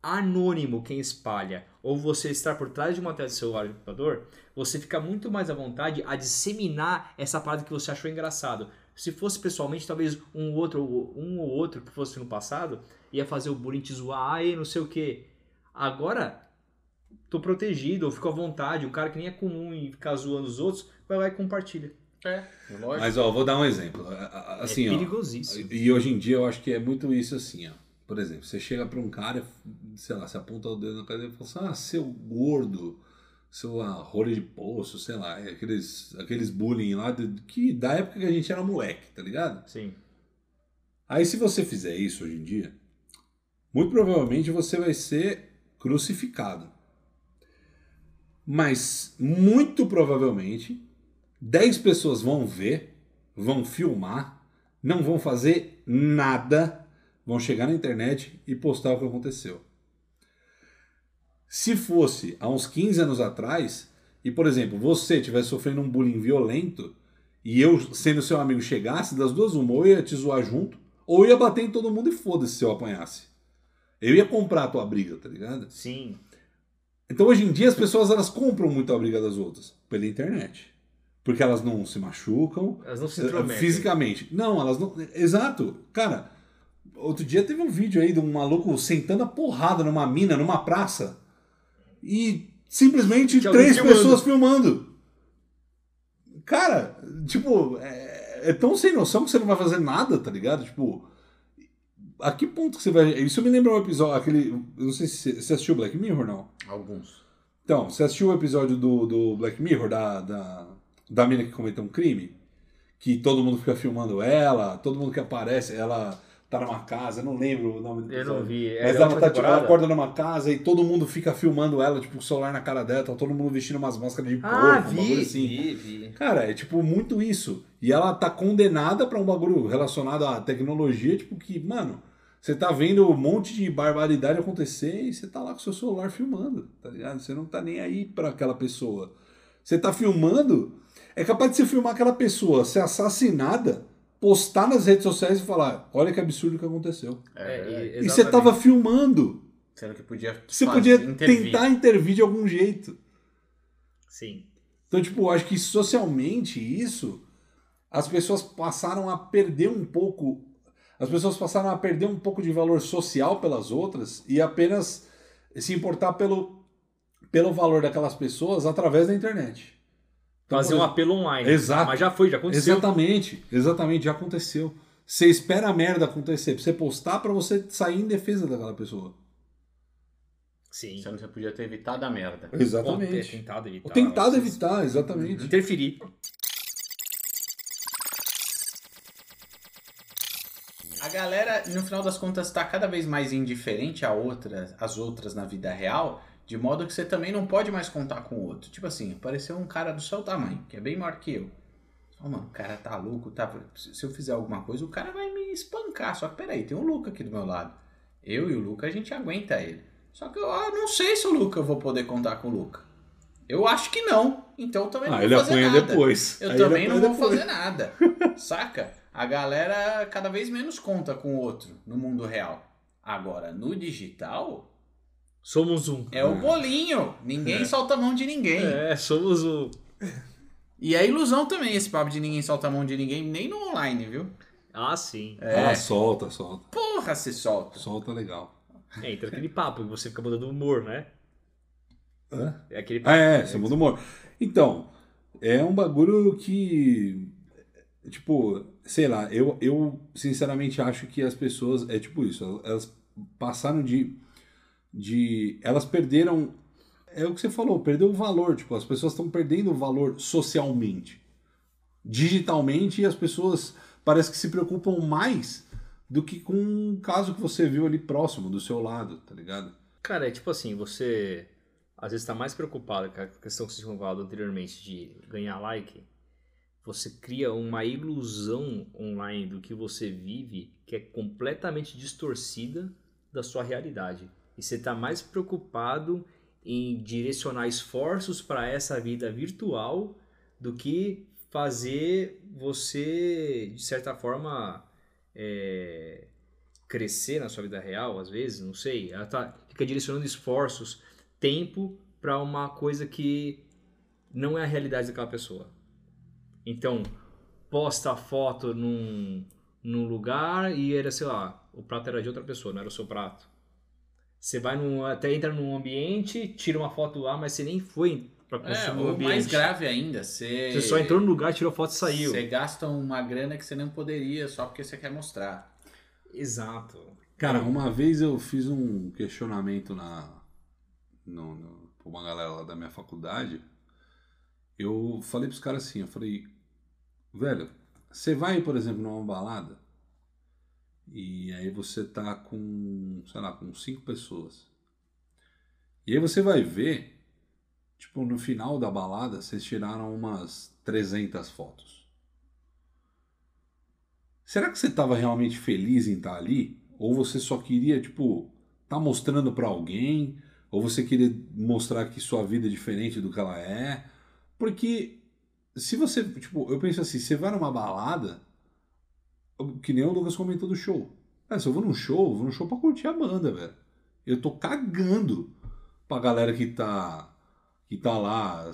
[0.02, 4.26] anônimo quem espalha, ou você estar por trás de uma tela de celular de computador,
[4.54, 8.68] você fica muito mais à vontade a disseminar essa parada que você achou engraçado.
[8.94, 10.82] Se fosse pessoalmente, talvez um outro,
[11.16, 12.80] um ou outro que fosse no passado,
[13.16, 15.24] ia fazer o bullying te zoar, aí não sei o que.
[15.72, 16.46] Agora,
[17.30, 18.84] tô protegido, eu fico à vontade.
[18.86, 21.92] Um cara que nem é comum e ficar zoando os outros, vai lá e compartilha.
[22.24, 23.00] É, lógico.
[23.00, 24.06] Mas, ó, vou dar um exemplo.
[24.08, 25.72] A- Assim, é ó, perigosíssimo.
[25.72, 27.72] E hoje em dia eu acho que é muito isso assim, ó.
[28.06, 29.44] Por exemplo, você chega pra um cara,
[29.96, 32.98] sei lá, você aponta o dedo na cara dele e fala assim, ah, seu gordo,
[33.50, 37.92] seu ah, rolho de poço, sei lá, é aqueles, aqueles bullying lá de- que da
[37.94, 39.68] época que a gente era moleque, tá ligado?
[39.68, 39.94] Sim.
[41.08, 42.74] Aí se você fizer isso hoje em dia,
[43.74, 46.68] muito provavelmente você vai ser crucificado.
[48.46, 50.80] Mas muito provavelmente
[51.40, 52.96] 10 pessoas vão ver,
[53.36, 54.46] vão filmar,
[54.82, 56.86] não vão fazer nada,
[57.26, 59.60] vão chegar na internet e postar o que aconteceu.
[61.48, 63.90] Se fosse há uns 15 anos atrás,
[64.24, 66.94] e por exemplo, você estivesse sofrendo um bullying violento,
[67.44, 71.26] e eu, sendo seu amigo, chegasse, das duas uma, ou ia te zoar junto, ou
[71.26, 73.33] ia bater em todo mundo e foda-se se eu apanhasse.
[74.06, 75.66] Eu ia comprar a tua briga, tá ligado?
[75.70, 76.16] Sim.
[77.08, 80.72] Então hoje em dia as pessoas elas compram muito a briga das outras pela internet.
[81.22, 83.56] Porque elas não se machucam Elas não se eh, intrometem.
[83.58, 84.28] fisicamente.
[84.30, 84.94] Não, elas não.
[85.14, 85.76] Exato.
[85.92, 86.30] Cara,
[86.96, 90.58] outro dia teve um vídeo aí de um maluco sentando a porrada numa mina, numa
[90.64, 91.18] praça.
[92.02, 93.96] E simplesmente três filmando.
[93.96, 94.94] pessoas filmando.
[96.44, 96.94] Cara,
[97.26, 100.64] tipo, é, é tão sem noção que você não vai fazer nada, tá ligado?
[100.64, 101.08] Tipo,
[102.28, 103.10] a que ponto que você vai.
[103.10, 104.50] Isso me lembra um episódio, aquele.
[104.78, 106.48] Eu não sei se você- assistiu Black Mirror, não.
[106.68, 107.22] Alguns.
[107.64, 110.66] Então, você assistiu o episódio do, do Black Mirror, da, da,
[111.10, 112.34] da mina que cometeu um crime?
[112.98, 116.18] Que todo mundo fica filmando ela, todo mundo que aparece, ela
[116.50, 118.68] tá numa casa, eu não lembro o nome do Eu não vi.
[118.68, 122.00] É Mas ela, tá, tipo, ela acorda numa casa e todo mundo fica filmando ela,
[122.00, 124.78] tipo, o celular na cara dela, tá todo mundo vestindo umas máscaras de porco, Ah,
[124.78, 125.46] um bagulho vi, assim.
[125.48, 126.08] vi, vi.
[126.10, 127.64] Cara, é tipo muito isso.
[127.82, 132.00] E ela tá condenada pra um bagulho relacionado à tecnologia, tipo que, mano,
[132.44, 136.10] você tá vendo um monte de barbaridade acontecer e você tá lá com seu celular
[136.10, 137.18] filmando, tá ligado?
[137.18, 139.14] Você não tá nem aí pra aquela pessoa.
[139.62, 140.78] Você tá filmando,
[141.16, 143.86] é capaz de você filmar aquela pessoa ser assassinada,
[144.20, 147.18] postar nas redes sociais e falar: olha que absurdo que aconteceu.
[147.34, 147.86] É, É, verdade.
[147.86, 149.42] e- E você tava filmando.
[149.74, 151.44] Sendo que podia Você fazer- podia intervir.
[151.50, 152.96] tentar intervir de algum jeito.
[154.08, 154.44] Sim.
[154.86, 157.22] Então, tipo, eu acho que socialmente isso,
[157.90, 160.44] as pessoas passaram a perder um pouco.
[160.98, 165.08] As pessoas passaram a perder um pouco de valor social pelas outras e apenas
[165.56, 166.64] se importar pelo,
[167.30, 169.74] pelo valor daquelas pessoas através da internet.
[170.46, 171.48] Então, Fazer um apelo online.
[171.48, 171.86] Exato.
[171.86, 172.74] Mas já foi, já aconteceu.
[172.74, 174.74] Exatamente, exatamente, já aconteceu.
[175.06, 179.14] Você espera a merda acontecer pra você postar pra você sair em defesa daquela pessoa.
[180.70, 181.00] Sim.
[181.00, 182.48] Sendo que você podia ter evitado a merda.
[182.50, 183.30] Ou ter Exatamente.
[183.30, 183.88] tentado evitar.
[183.88, 185.44] Ou tentado evitar, exatamente.
[185.44, 185.98] Interferir.
[191.14, 195.44] Galera, no final das contas, está cada vez mais indiferente a outras, às outras na
[195.44, 198.70] vida real, de modo que você também não pode mais contar com o outro.
[198.70, 201.50] Tipo assim, apareceu um cara do seu tamanho, que é bem maior que eu.
[202.18, 203.50] Fala, mano, o cara tá louco, tá...
[203.74, 206.16] se eu fizer alguma coisa, o cara vai me espancar.
[206.16, 207.72] Só que peraí, tem um Luca aqui do meu lado.
[208.22, 209.82] Eu e o Luca, a gente aguenta ele.
[210.12, 212.50] Só que eu ah, não sei se o Luca eu vou poder contar com o
[212.50, 212.80] Luca.
[213.48, 214.44] Eu acho que não.
[214.56, 215.82] Então eu também não Ah, vou ele fazer apanha nada.
[215.82, 216.40] depois.
[216.40, 217.30] Eu Aí ele também não vou depois.
[217.30, 217.92] fazer nada.
[218.36, 218.92] Saca?
[219.12, 222.66] A galera cada vez menos conta com o outro no mundo real.
[223.02, 224.70] Agora, no digital,
[225.42, 226.06] Somos um.
[226.10, 227.14] é o bolinho.
[227.22, 228.64] Ninguém solta a mão de ninguém.
[228.64, 229.70] É, somos um.
[230.80, 233.68] E é ilusão também esse papo de ninguém solta a mão de ninguém, nem no
[233.70, 234.26] online, viu?
[234.72, 235.36] Ah, sim.
[235.40, 235.66] É.
[235.66, 236.64] Ah, solta, solta.
[236.70, 237.78] Porra, se solta.
[237.78, 238.54] Solta legal.
[239.02, 241.06] É, entra aquele papo que você fica mudando o humor, né?
[242.34, 242.60] Hã?
[242.70, 243.98] É aquele Ah, é, você muda o humor.
[244.40, 244.88] Então,
[245.40, 247.28] é um bagulho que.
[248.10, 251.88] Tipo, sei lá, eu, eu sinceramente acho que as pessoas.
[251.88, 252.92] É tipo isso, elas
[253.38, 254.16] passaram de.
[254.92, 256.54] de elas perderam.
[257.08, 258.56] É o que você falou, perdeu o valor.
[258.56, 261.20] Tipo, as pessoas estão perdendo o valor socialmente.
[262.04, 265.66] Digitalmente, e as pessoas parece que se preocupam mais
[266.08, 269.74] do que com um caso que você viu ali próximo, do seu lado, tá ligado?
[270.02, 271.48] Cara, é tipo assim, você
[271.96, 275.58] às vezes está mais preocupado com a questão que você tinha falado anteriormente de ganhar
[275.58, 276.02] like.
[276.84, 282.92] Você cria uma ilusão online do que você vive que é completamente distorcida
[283.32, 284.30] da sua realidade.
[284.56, 286.24] E você está mais preocupado
[286.64, 290.18] em direcionar esforços para essa vida virtual
[290.60, 294.84] do que fazer você, de certa forma,
[295.34, 296.26] é,
[296.88, 299.12] crescer na sua vida real, às vezes, não sei.
[299.12, 301.02] Ela tá, fica direcionando esforços,
[301.44, 303.62] tempo para uma coisa que
[304.32, 305.68] não é a realidade daquela pessoa.
[306.64, 307.02] Então,
[307.68, 309.44] posta a foto num,
[309.82, 312.90] num lugar e era, sei lá, o prato era de outra pessoa, não era o
[312.90, 313.46] seu prato.
[314.40, 318.30] Você vai num, até entra num ambiente, tira uma foto lá, mas você nem foi
[318.48, 319.28] pra É, consumir o ambiente.
[319.28, 322.30] mais grave ainda, você, Você só entrou no lugar, tirou foto e saiu.
[322.30, 325.78] Você gasta uma grana que você não poderia só porque você quer mostrar.
[326.32, 326.98] Exato.
[327.36, 330.33] Cara, uma vez eu fiz um questionamento na
[331.26, 333.62] no, no, pra uma galera lá da minha faculdade.
[334.78, 336.46] Eu falei pros caras assim, eu falei,
[337.32, 337.70] velho,
[338.10, 339.78] você vai, por exemplo, numa balada
[341.12, 344.66] e aí você tá com, sei lá, com cinco pessoas.
[346.06, 347.18] E aí você vai ver,
[347.98, 352.08] tipo, no final da balada, vocês tiraram umas 300 fotos.
[354.44, 356.78] Será que você estava realmente feliz em estar ali?
[356.98, 358.50] Ou você só queria, tipo,
[358.88, 360.38] tá mostrando pra alguém?
[360.74, 364.04] Ou você queria mostrar que sua vida é diferente do que ela é?
[364.58, 365.20] Porque
[365.76, 368.42] se você, tipo, eu penso assim, você vai numa balada,
[369.80, 371.12] que nem o Lucas comentou do show.
[371.48, 373.72] É, se eu vou num show, eu vou num show pra curtir a banda, velho.
[374.26, 375.48] Eu tô cagando
[376.08, 377.32] pra galera que tá
[377.88, 378.68] que tá lá.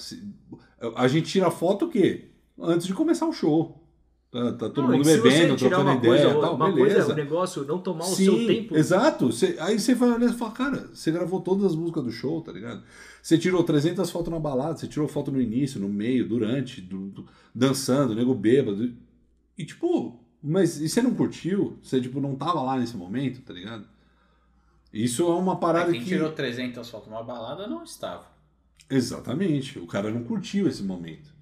[0.97, 2.31] A gente tira foto o quê?
[2.59, 3.80] Antes de começar o show.
[4.31, 6.95] Tá, tá todo Não, mundo bebendo, tirar trocando uma ideia coisa, tal, uma beleza.
[6.97, 8.77] coisa, o negócio, não tomar o Sim, seu tempo.
[8.77, 9.27] Exato.
[9.33, 12.41] Você- aí você vai olhar e fala, cara, você gravou todas as músicas do show,
[12.41, 12.85] tá ligado?
[13.21, 17.09] Você tirou 300 fotos na balada, você tirou foto no início, no meio, durante, do-
[17.09, 18.93] do- dançando, nego bêbado.
[19.59, 21.77] E tipo, mas e você não curtiu?
[21.83, 23.85] Você tipo não tava lá nesse momento, tá ligado?
[24.93, 28.27] Isso é uma parada Quem que tirou 300 fotos numa balada não estava.
[28.89, 29.79] Exatamente.
[29.81, 31.33] O cara não curtiu esse momento.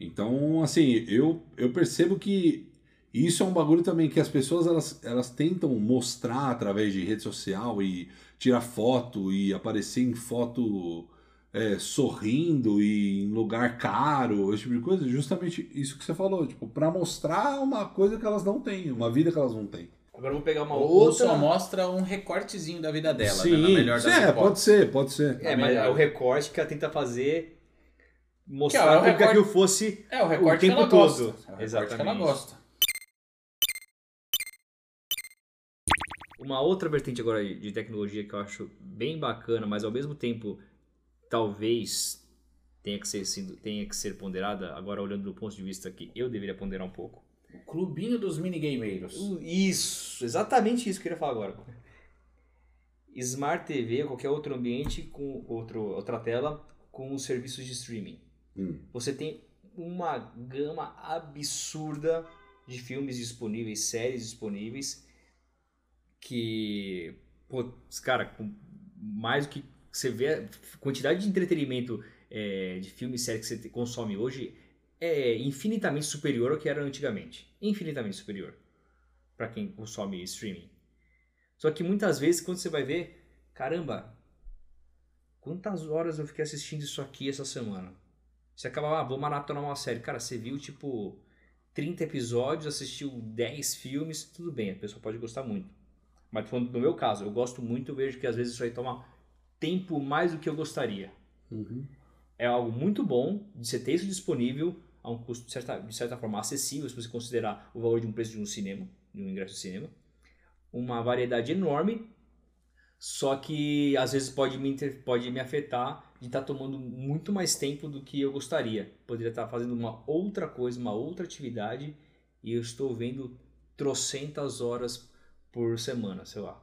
[0.00, 2.66] Então, assim, eu, eu percebo que
[3.12, 7.22] isso é um bagulho também que as pessoas elas, elas tentam mostrar através de rede
[7.22, 8.08] social e
[8.38, 11.06] tirar foto e aparecer em foto
[11.52, 15.06] é, sorrindo e em lugar caro, esse tipo de coisa.
[15.08, 19.10] Justamente isso que você falou, tipo, para mostrar uma coisa que elas não têm, uma
[19.10, 19.88] vida que elas não têm.
[20.14, 21.26] Agora eu vou pegar uma Ou outra.
[21.26, 23.42] só mostra um recortezinho da vida dela, né?
[23.42, 24.34] Sim, Na melhor das é, hipóteses.
[24.42, 25.38] pode ser, pode ser.
[25.40, 27.59] É, mas é o recorte que ela tenta fazer
[28.50, 31.00] Que é mostrar o recorte- aquilo fosse É, o recorte o tempo que ela todo.
[31.32, 31.52] gosta.
[31.52, 32.18] É o recorte que ela Exatamente.
[32.18, 32.60] gosta.
[36.38, 40.58] Uma outra vertente agora de tecnologia que eu acho bem bacana, mas ao mesmo tempo
[41.28, 42.26] talvez
[42.82, 46.10] tenha que ser, sido- tenha que ser ponderada, agora olhando do ponto de vista que
[46.14, 47.22] eu deveria ponderar um pouco.
[47.52, 49.14] O clubinho dos minigameiros.
[49.42, 51.56] Isso, exatamente isso que eu queria falar agora.
[53.14, 58.18] Smart TV qualquer outro ambiente com outro, outra tela com os serviços de streaming.
[58.60, 58.78] Hum.
[58.92, 59.42] Você tem
[59.74, 62.26] uma gama absurda
[62.68, 65.06] de filmes disponíveis, séries disponíveis
[66.20, 67.14] que,
[67.48, 68.54] pô, cara, com
[68.96, 73.56] mais do que você vê, a quantidade de entretenimento é, de filmes e séries que
[73.56, 74.54] você consome hoje
[75.00, 77.50] é infinitamente superior ao que era antigamente.
[77.60, 78.54] Infinitamente superior
[79.36, 80.68] para quem consome streaming.
[81.56, 84.14] Só que muitas vezes quando você vai ver, caramba,
[85.40, 87.94] quantas horas eu fiquei assistindo isso aqui essa semana?
[88.60, 90.00] Você acaba, ah, vou maratonar uma série.
[90.00, 91.18] Cara, você viu tipo
[91.72, 95.70] 30 episódios, assistiu 10 filmes, tudo bem, a pessoa pode gostar muito.
[96.30, 98.70] Mas falando no meu caso, eu gosto muito, eu vejo que às vezes isso aí
[98.70, 99.02] toma
[99.58, 101.10] tempo mais do que eu gostaria.
[101.50, 101.86] Uhum.
[102.36, 105.96] É algo muito bom de você ter isso disponível a um custo de certa, de
[105.96, 109.22] certa forma acessível, se você considerar o valor de um preço de um cinema, de
[109.22, 109.88] um ingresso de cinema.
[110.70, 112.06] Uma variedade enorme,
[113.00, 117.88] só que às vezes pode me, pode me afetar de estar tomando muito mais tempo
[117.88, 118.92] do que eu gostaria.
[119.08, 121.96] Poderia estar fazendo uma outra coisa, uma outra atividade,
[122.44, 123.36] e eu estou vendo
[123.76, 125.10] trocentas horas
[125.50, 126.62] por semana, sei lá.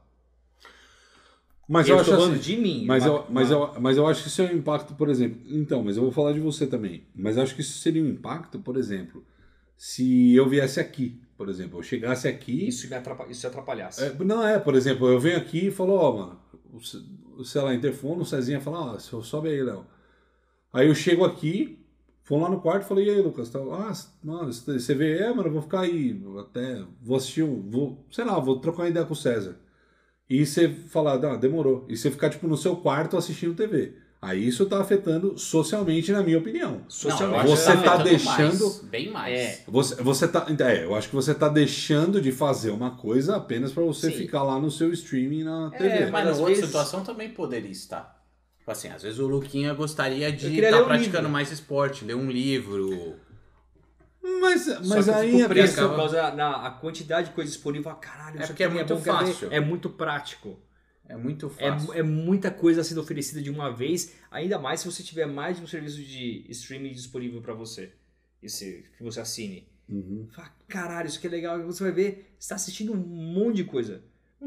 [1.68, 2.84] Mas eu eu, acho falando assim, de mim.
[2.86, 5.08] Mas, uma- eu, mas, uma- eu, mas eu acho que isso é um impacto, por
[5.10, 5.40] exemplo.
[5.46, 7.04] Então, mas eu vou falar de você também.
[7.14, 9.24] Mas eu acho que isso seria um impacto, por exemplo,
[9.76, 12.68] se eu viesse aqui, por exemplo, eu chegasse aqui.
[12.68, 14.02] isso me atrapalha, isso atrapalhasse.
[14.04, 16.40] É, não é, por exemplo, eu venho aqui e falo, ó, mano,
[17.36, 19.86] o, sei lá, interfone, o Cezinha fala, ó, so- sobe aí, Léo.
[20.72, 21.78] Aí eu chego aqui,
[22.28, 23.48] vou lá no quarto e falei, e aí, Lucas?
[23.50, 27.68] Tá, ah, mano, você vê, é, mano, eu vou ficar aí, até, vou assistir, um,
[27.70, 29.56] vou, sei lá, vou trocar uma ideia com o César.
[30.28, 31.86] E você falar, ah, demorou.
[31.88, 33.94] E você ficar, tipo, no seu quarto assistindo TV.
[34.20, 36.82] Aí isso tá afetando socialmente, na minha opinião.
[36.88, 37.44] Socialmente.
[37.46, 39.38] Não, acho Você que tá deixando- mais, bem mais.
[39.38, 39.64] É.
[39.68, 40.44] Você, você tá.
[40.58, 44.16] É, eu acho que você tá deixando de fazer uma coisa apenas pra você Sim.
[44.16, 46.10] ficar lá no seu streaming na É, TV.
[46.10, 48.18] Mas na outra vezes- situação também poderia estar.
[48.58, 51.30] Tipo assim, às vezes o Luquinha gostaria de estar um praticando livro.
[51.30, 53.14] mais esporte, ler um livro.
[54.40, 57.34] Mas, mas Só que aí ficou a preso questão- por causa da a quantidade de
[57.34, 57.90] coisa disponível.
[57.90, 59.26] Ah, Caralho, É porque é aqui muito bom, quero ver.
[59.32, 59.48] fácil.
[59.52, 60.58] É muito prático.
[61.08, 61.92] É muito É, fácil.
[61.94, 65.62] é muita coisa sendo oferecida de uma vez, ainda mais se você tiver mais de
[65.62, 67.92] um serviço de streaming disponível para você.
[68.42, 69.66] Esse, que você assine.
[69.88, 70.28] Uhum.
[70.30, 71.60] Fala, caralho, isso aqui é legal.
[71.64, 74.02] Você vai ver, você tá assistindo um monte de coisa.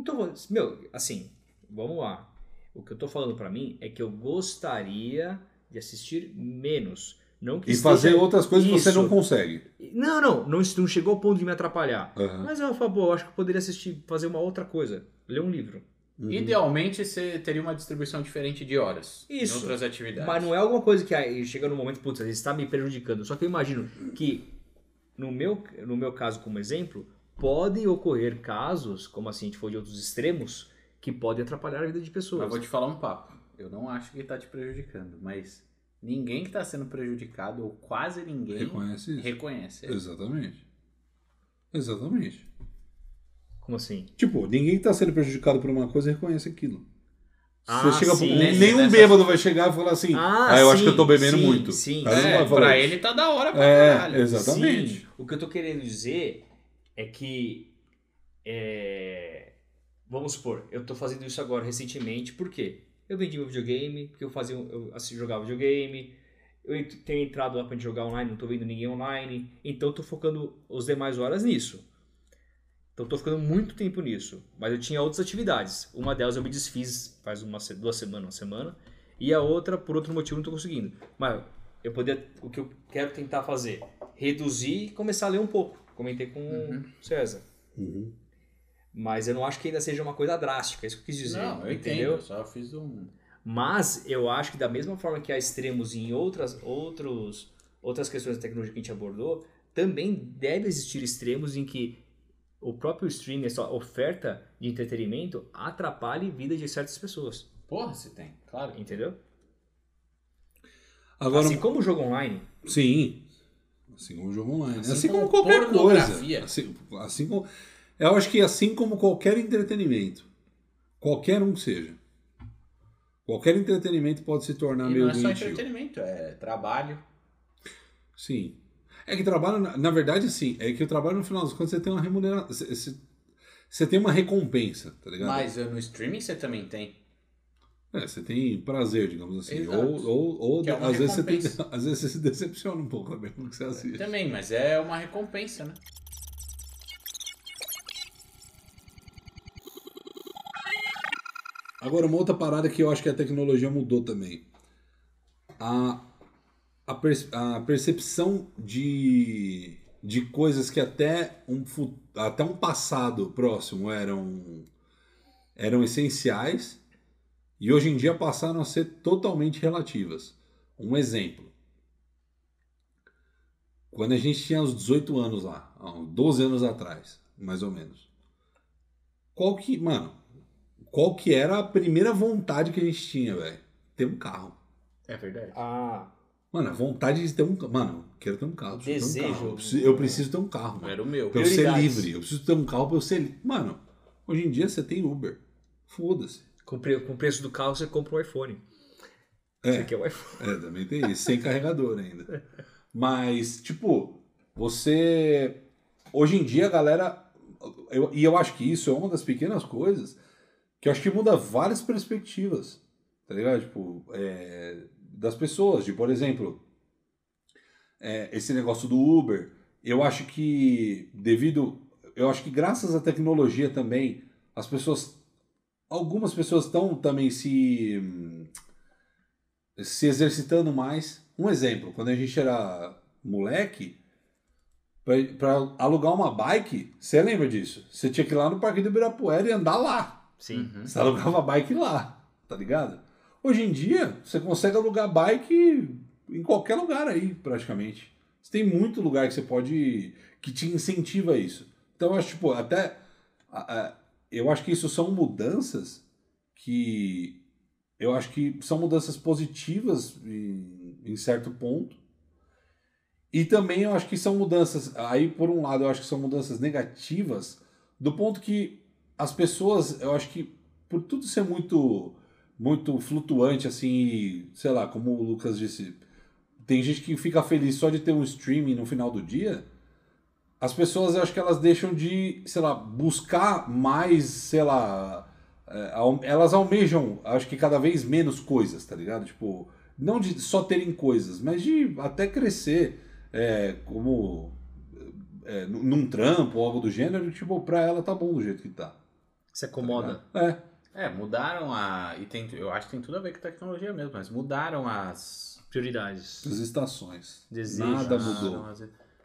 [0.06, 1.32] Falando- Meu, assim,
[1.70, 2.32] vamos lá.
[2.74, 7.20] O que eu tô falando pra mim é que eu gostaria de assistir menos.
[7.42, 9.64] Não que E esteja- fazer outras coisas que você não consegue.
[9.94, 12.14] Não, não, não, não chegou ao ponto de me atrapalhar.
[12.16, 12.44] Aham.
[12.44, 15.06] Mas eu falo, pô, eu acho que eu poderia assistir, fazer uma outra coisa.
[15.28, 15.82] Ler um livro.
[16.22, 16.32] Uhum.
[16.32, 19.26] Idealmente você teria uma distribuição diferente de horas.
[19.28, 19.56] Isso.
[19.56, 20.28] Em outras atividades.
[20.28, 23.26] Mas não é alguma coisa que aí chega no momento, putz, está me prejudicando.
[23.26, 24.54] Só que eu imagino que,
[25.18, 29.72] no meu, no meu caso como exemplo, podem ocorrer casos, como assim a gente for
[29.72, 32.44] de outros extremos, que podem atrapalhar a vida de pessoas.
[32.44, 33.34] Mas vou te falar um papo.
[33.58, 35.68] Eu não acho que tá te prejudicando, mas
[36.00, 39.24] ninguém que tá sendo prejudicado, ou quase ninguém, Reconhece isso.
[39.24, 39.86] reconhece.
[39.88, 40.68] Exatamente.
[41.74, 42.48] Exatamente.
[43.72, 44.06] Como assim?
[44.18, 46.86] Tipo, ninguém que tá sendo prejudicado por uma coisa reconhece aquilo.
[47.66, 48.28] Ah, Você chega sim.
[48.28, 48.38] pro...
[48.38, 50.90] Nesse- Nenhum nessa- bêbado vai chegar e falar assim, Ah, ah, eu acho sim, que
[50.90, 51.72] eu tô bebendo sim, muito.
[51.72, 52.04] sim.
[52.06, 52.88] É, pra isso.
[52.94, 54.22] ele tá da hora pra É, caralho.
[54.22, 54.94] exatamente.
[55.00, 56.44] Sim, o que eu tô querendo dizer
[56.98, 57.72] é que.
[58.46, 59.54] é,
[60.10, 62.82] Vamos supor, eu tô fazendo isso agora recentemente, por quê?
[63.08, 66.14] Eu vendi meu videogame, porque eu fazia, eu assim, jogava videogame,
[66.66, 69.94] eu tenho entrado lá pra gente jogar online, não tô vendo ninguém online, então eu
[69.94, 71.90] tô focando as demais horas nisso.
[72.94, 75.90] Então eu tô ficando muito tempo nisso, mas eu tinha outras atividades.
[75.94, 78.76] Uma delas eu me desfiz faz uma, duas semanas, uma semana,
[79.20, 80.92] e a outra, por outro motivo, não tô conseguindo.
[81.18, 81.42] Mas
[81.84, 83.82] eu poderia, o que eu quero tentar fazer,
[84.16, 85.78] reduzir e começar a ler um pouco.
[85.96, 86.84] Comentei com Uhum.
[87.02, 87.42] o César.
[87.78, 88.12] Uhum.
[88.94, 91.18] Mas eu não acho que ainda seja uma coisa drástica, é isso que eu quis
[91.18, 91.38] dizer.
[91.38, 91.94] Não, eu entendo.
[91.94, 92.12] entendeu?
[92.14, 93.06] Eu só fiz um.
[93.44, 97.52] Mas eu acho que da mesma forma que há extremos em outras, outros,
[97.82, 101.98] outras questões da tecnologia que a gente abordou, também deve existir extremos em que
[102.62, 107.50] o próprio streaming, essa oferta de entretenimento, atrapalhe a vida de certas pessoas.
[107.68, 108.80] Porra, se tem, claro.
[108.80, 109.16] Entendeu?
[111.20, 112.42] Agora, assim como o jogo online.
[112.66, 113.24] sim.
[113.96, 114.80] Assim como o jogo online.
[114.80, 116.44] Assim Assim, como, como qualquer coisa.
[116.44, 117.48] Assim, assim como,
[118.00, 120.26] eu acho que assim como qualquer entretenimento,
[121.00, 121.94] qualquer um que seja,
[123.26, 125.50] qualquer entretenimento pode se tornar E meio não é só doentio.
[125.50, 126.98] entretenimento, é trabalho.
[128.16, 128.56] Sim.
[129.06, 131.80] É que trabalho, na, verdade, assim, é que o trabalho no final das contas você
[131.80, 132.48] tem uma remuneração.
[132.48, 132.96] Você,
[133.70, 135.30] você- tem uma recompensa, tá ligado?
[135.30, 136.96] Mas uh, no streaming você também tem.
[137.94, 139.60] É, você tem prazer, digamos assim.
[139.60, 139.78] Exato.
[139.78, 141.38] Ou, ou, ou é às, vezes você tem,
[141.72, 143.98] às vezes você se decepciona um pouco também com o que você assiste.
[143.98, 145.74] Também, mas é uma recompensa, né?
[151.82, 154.46] Agora, uma outra parada que eu acho que a tecnologia mudou também.
[155.60, 156.00] A,
[156.86, 161.64] a, per- a percepção de, de coisas que até um,
[162.16, 164.66] até um passado próximo eram,
[165.56, 166.80] eram essenciais
[167.60, 170.36] e hoje em dia passaram a ser totalmente relativas.
[170.80, 171.52] Um exemplo.
[173.92, 177.70] Quando a gente tinha os 18 anos lá, há uns 12 anos atrás, mais ou
[177.70, 178.10] menos.
[179.36, 180.14] Qual que, mano,
[180.92, 183.60] qual que era a primeira vontade que a gente tinha, velho?
[183.96, 184.56] Ter um carro.
[185.08, 185.52] É verdade.
[185.56, 186.10] Ah,
[186.52, 187.72] Mano, a vontade de ter um carro.
[187.72, 188.78] Mano, eu quero ter um carro.
[188.78, 189.34] preciso ter um Desejo.
[189.34, 189.48] carro.
[189.50, 190.90] Eu, preciso, eu preciso ter um carro, mano.
[190.94, 191.30] Era o meu.
[191.30, 192.12] Pra eu ser livre.
[192.12, 193.40] Eu preciso ter um carro pra eu ser livre.
[193.44, 193.80] Mano,
[194.28, 195.40] hoje em dia você tem Uber.
[195.88, 196.42] Foda-se.
[196.66, 198.58] com, com o preço do carro você compra um iPhone.
[199.64, 199.72] É.
[199.74, 200.52] Você quer o iPhone.
[200.58, 201.24] É, também tem isso.
[201.24, 202.44] Sem carregador ainda.
[202.94, 204.22] Mas, tipo,
[204.56, 205.56] você.
[206.12, 207.32] Hoje em dia a galera.
[207.92, 210.18] eu- e eu acho que isso é uma das pequenas coisas
[210.82, 212.82] que eu acho que muda várias perspectivas.
[213.28, 213.62] Tá ligado?
[213.62, 214.84] Tipo, é,
[215.22, 215.86] das pessoas.
[215.86, 216.60] De, por exemplo,
[218.00, 219.52] é, esse negócio do Uber.
[219.84, 221.80] Eu acho que devido.
[222.16, 224.24] Eu acho que graças à tecnologia também,
[224.56, 225.16] as pessoas.
[225.88, 228.50] Algumas pessoas estão também se.
[229.78, 231.24] se exercitando mais.
[231.38, 233.98] Um exemplo, quando a gente era moleque,
[235.38, 237.88] pra alugar uma bike, você lembra disso?
[237.92, 240.30] Você tinha que ir lá no Parque do Ibirapuera e andar lá.
[240.38, 240.70] Sim.
[240.84, 243.00] Você alugava a bike lá, tá ligado?
[243.44, 245.90] Hoje em dia, você consegue alugar bike
[246.30, 248.12] em qualquer lugar aí, praticamente.
[248.42, 250.14] Você tem muito lugar que você pode.
[250.40, 251.68] que te incentiva isso.
[251.96, 252.98] Então, eu acho, tipo, até.
[254.32, 256.04] eu acho que isso são mudanças
[256.56, 257.42] que.
[258.00, 261.96] Eu acho que são mudanças positivas em, em certo ponto.
[263.34, 264.96] E também eu acho que são mudanças.
[264.96, 267.60] Aí, por um lado, eu acho que são mudanças negativas,
[268.00, 268.82] do ponto que
[269.18, 270.54] as pessoas, eu acho que
[270.90, 272.14] por tudo ser muito
[272.62, 275.96] muito flutuante assim, sei lá, como o Lucas disse,
[276.68, 279.66] tem gente que fica feliz só de ter um streaming no final do dia.
[280.60, 285.28] As pessoas, eu acho que elas deixam de, sei lá, buscar mais, sei lá.
[285.68, 285.92] é,
[286.22, 289.26] Elas almejam, acho que cada vez menos coisas, tá ligado?
[289.26, 293.00] Tipo, não de só terem coisas, mas de até crescer
[293.34, 294.54] é, como
[295.46, 298.70] é, num trampo ou algo do gênero, tipo, pra ela tá bom do jeito que
[298.70, 298.96] tá.
[299.52, 300.24] Se tá acomoda.
[300.34, 300.48] ligado?
[300.68, 300.71] É.
[300.94, 302.16] É, mudaram a.
[302.18, 305.64] E tem, eu acho que tem tudo a ver com tecnologia mesmo, mas mudaram as.
[305.70, 306.46] Prioridades.
[306.46, 307.48] As estações.
[307.50, 307.94] Desejos.
[307.94, 308.66] Nada mudaram mudou.
[308.66, 308.84] as-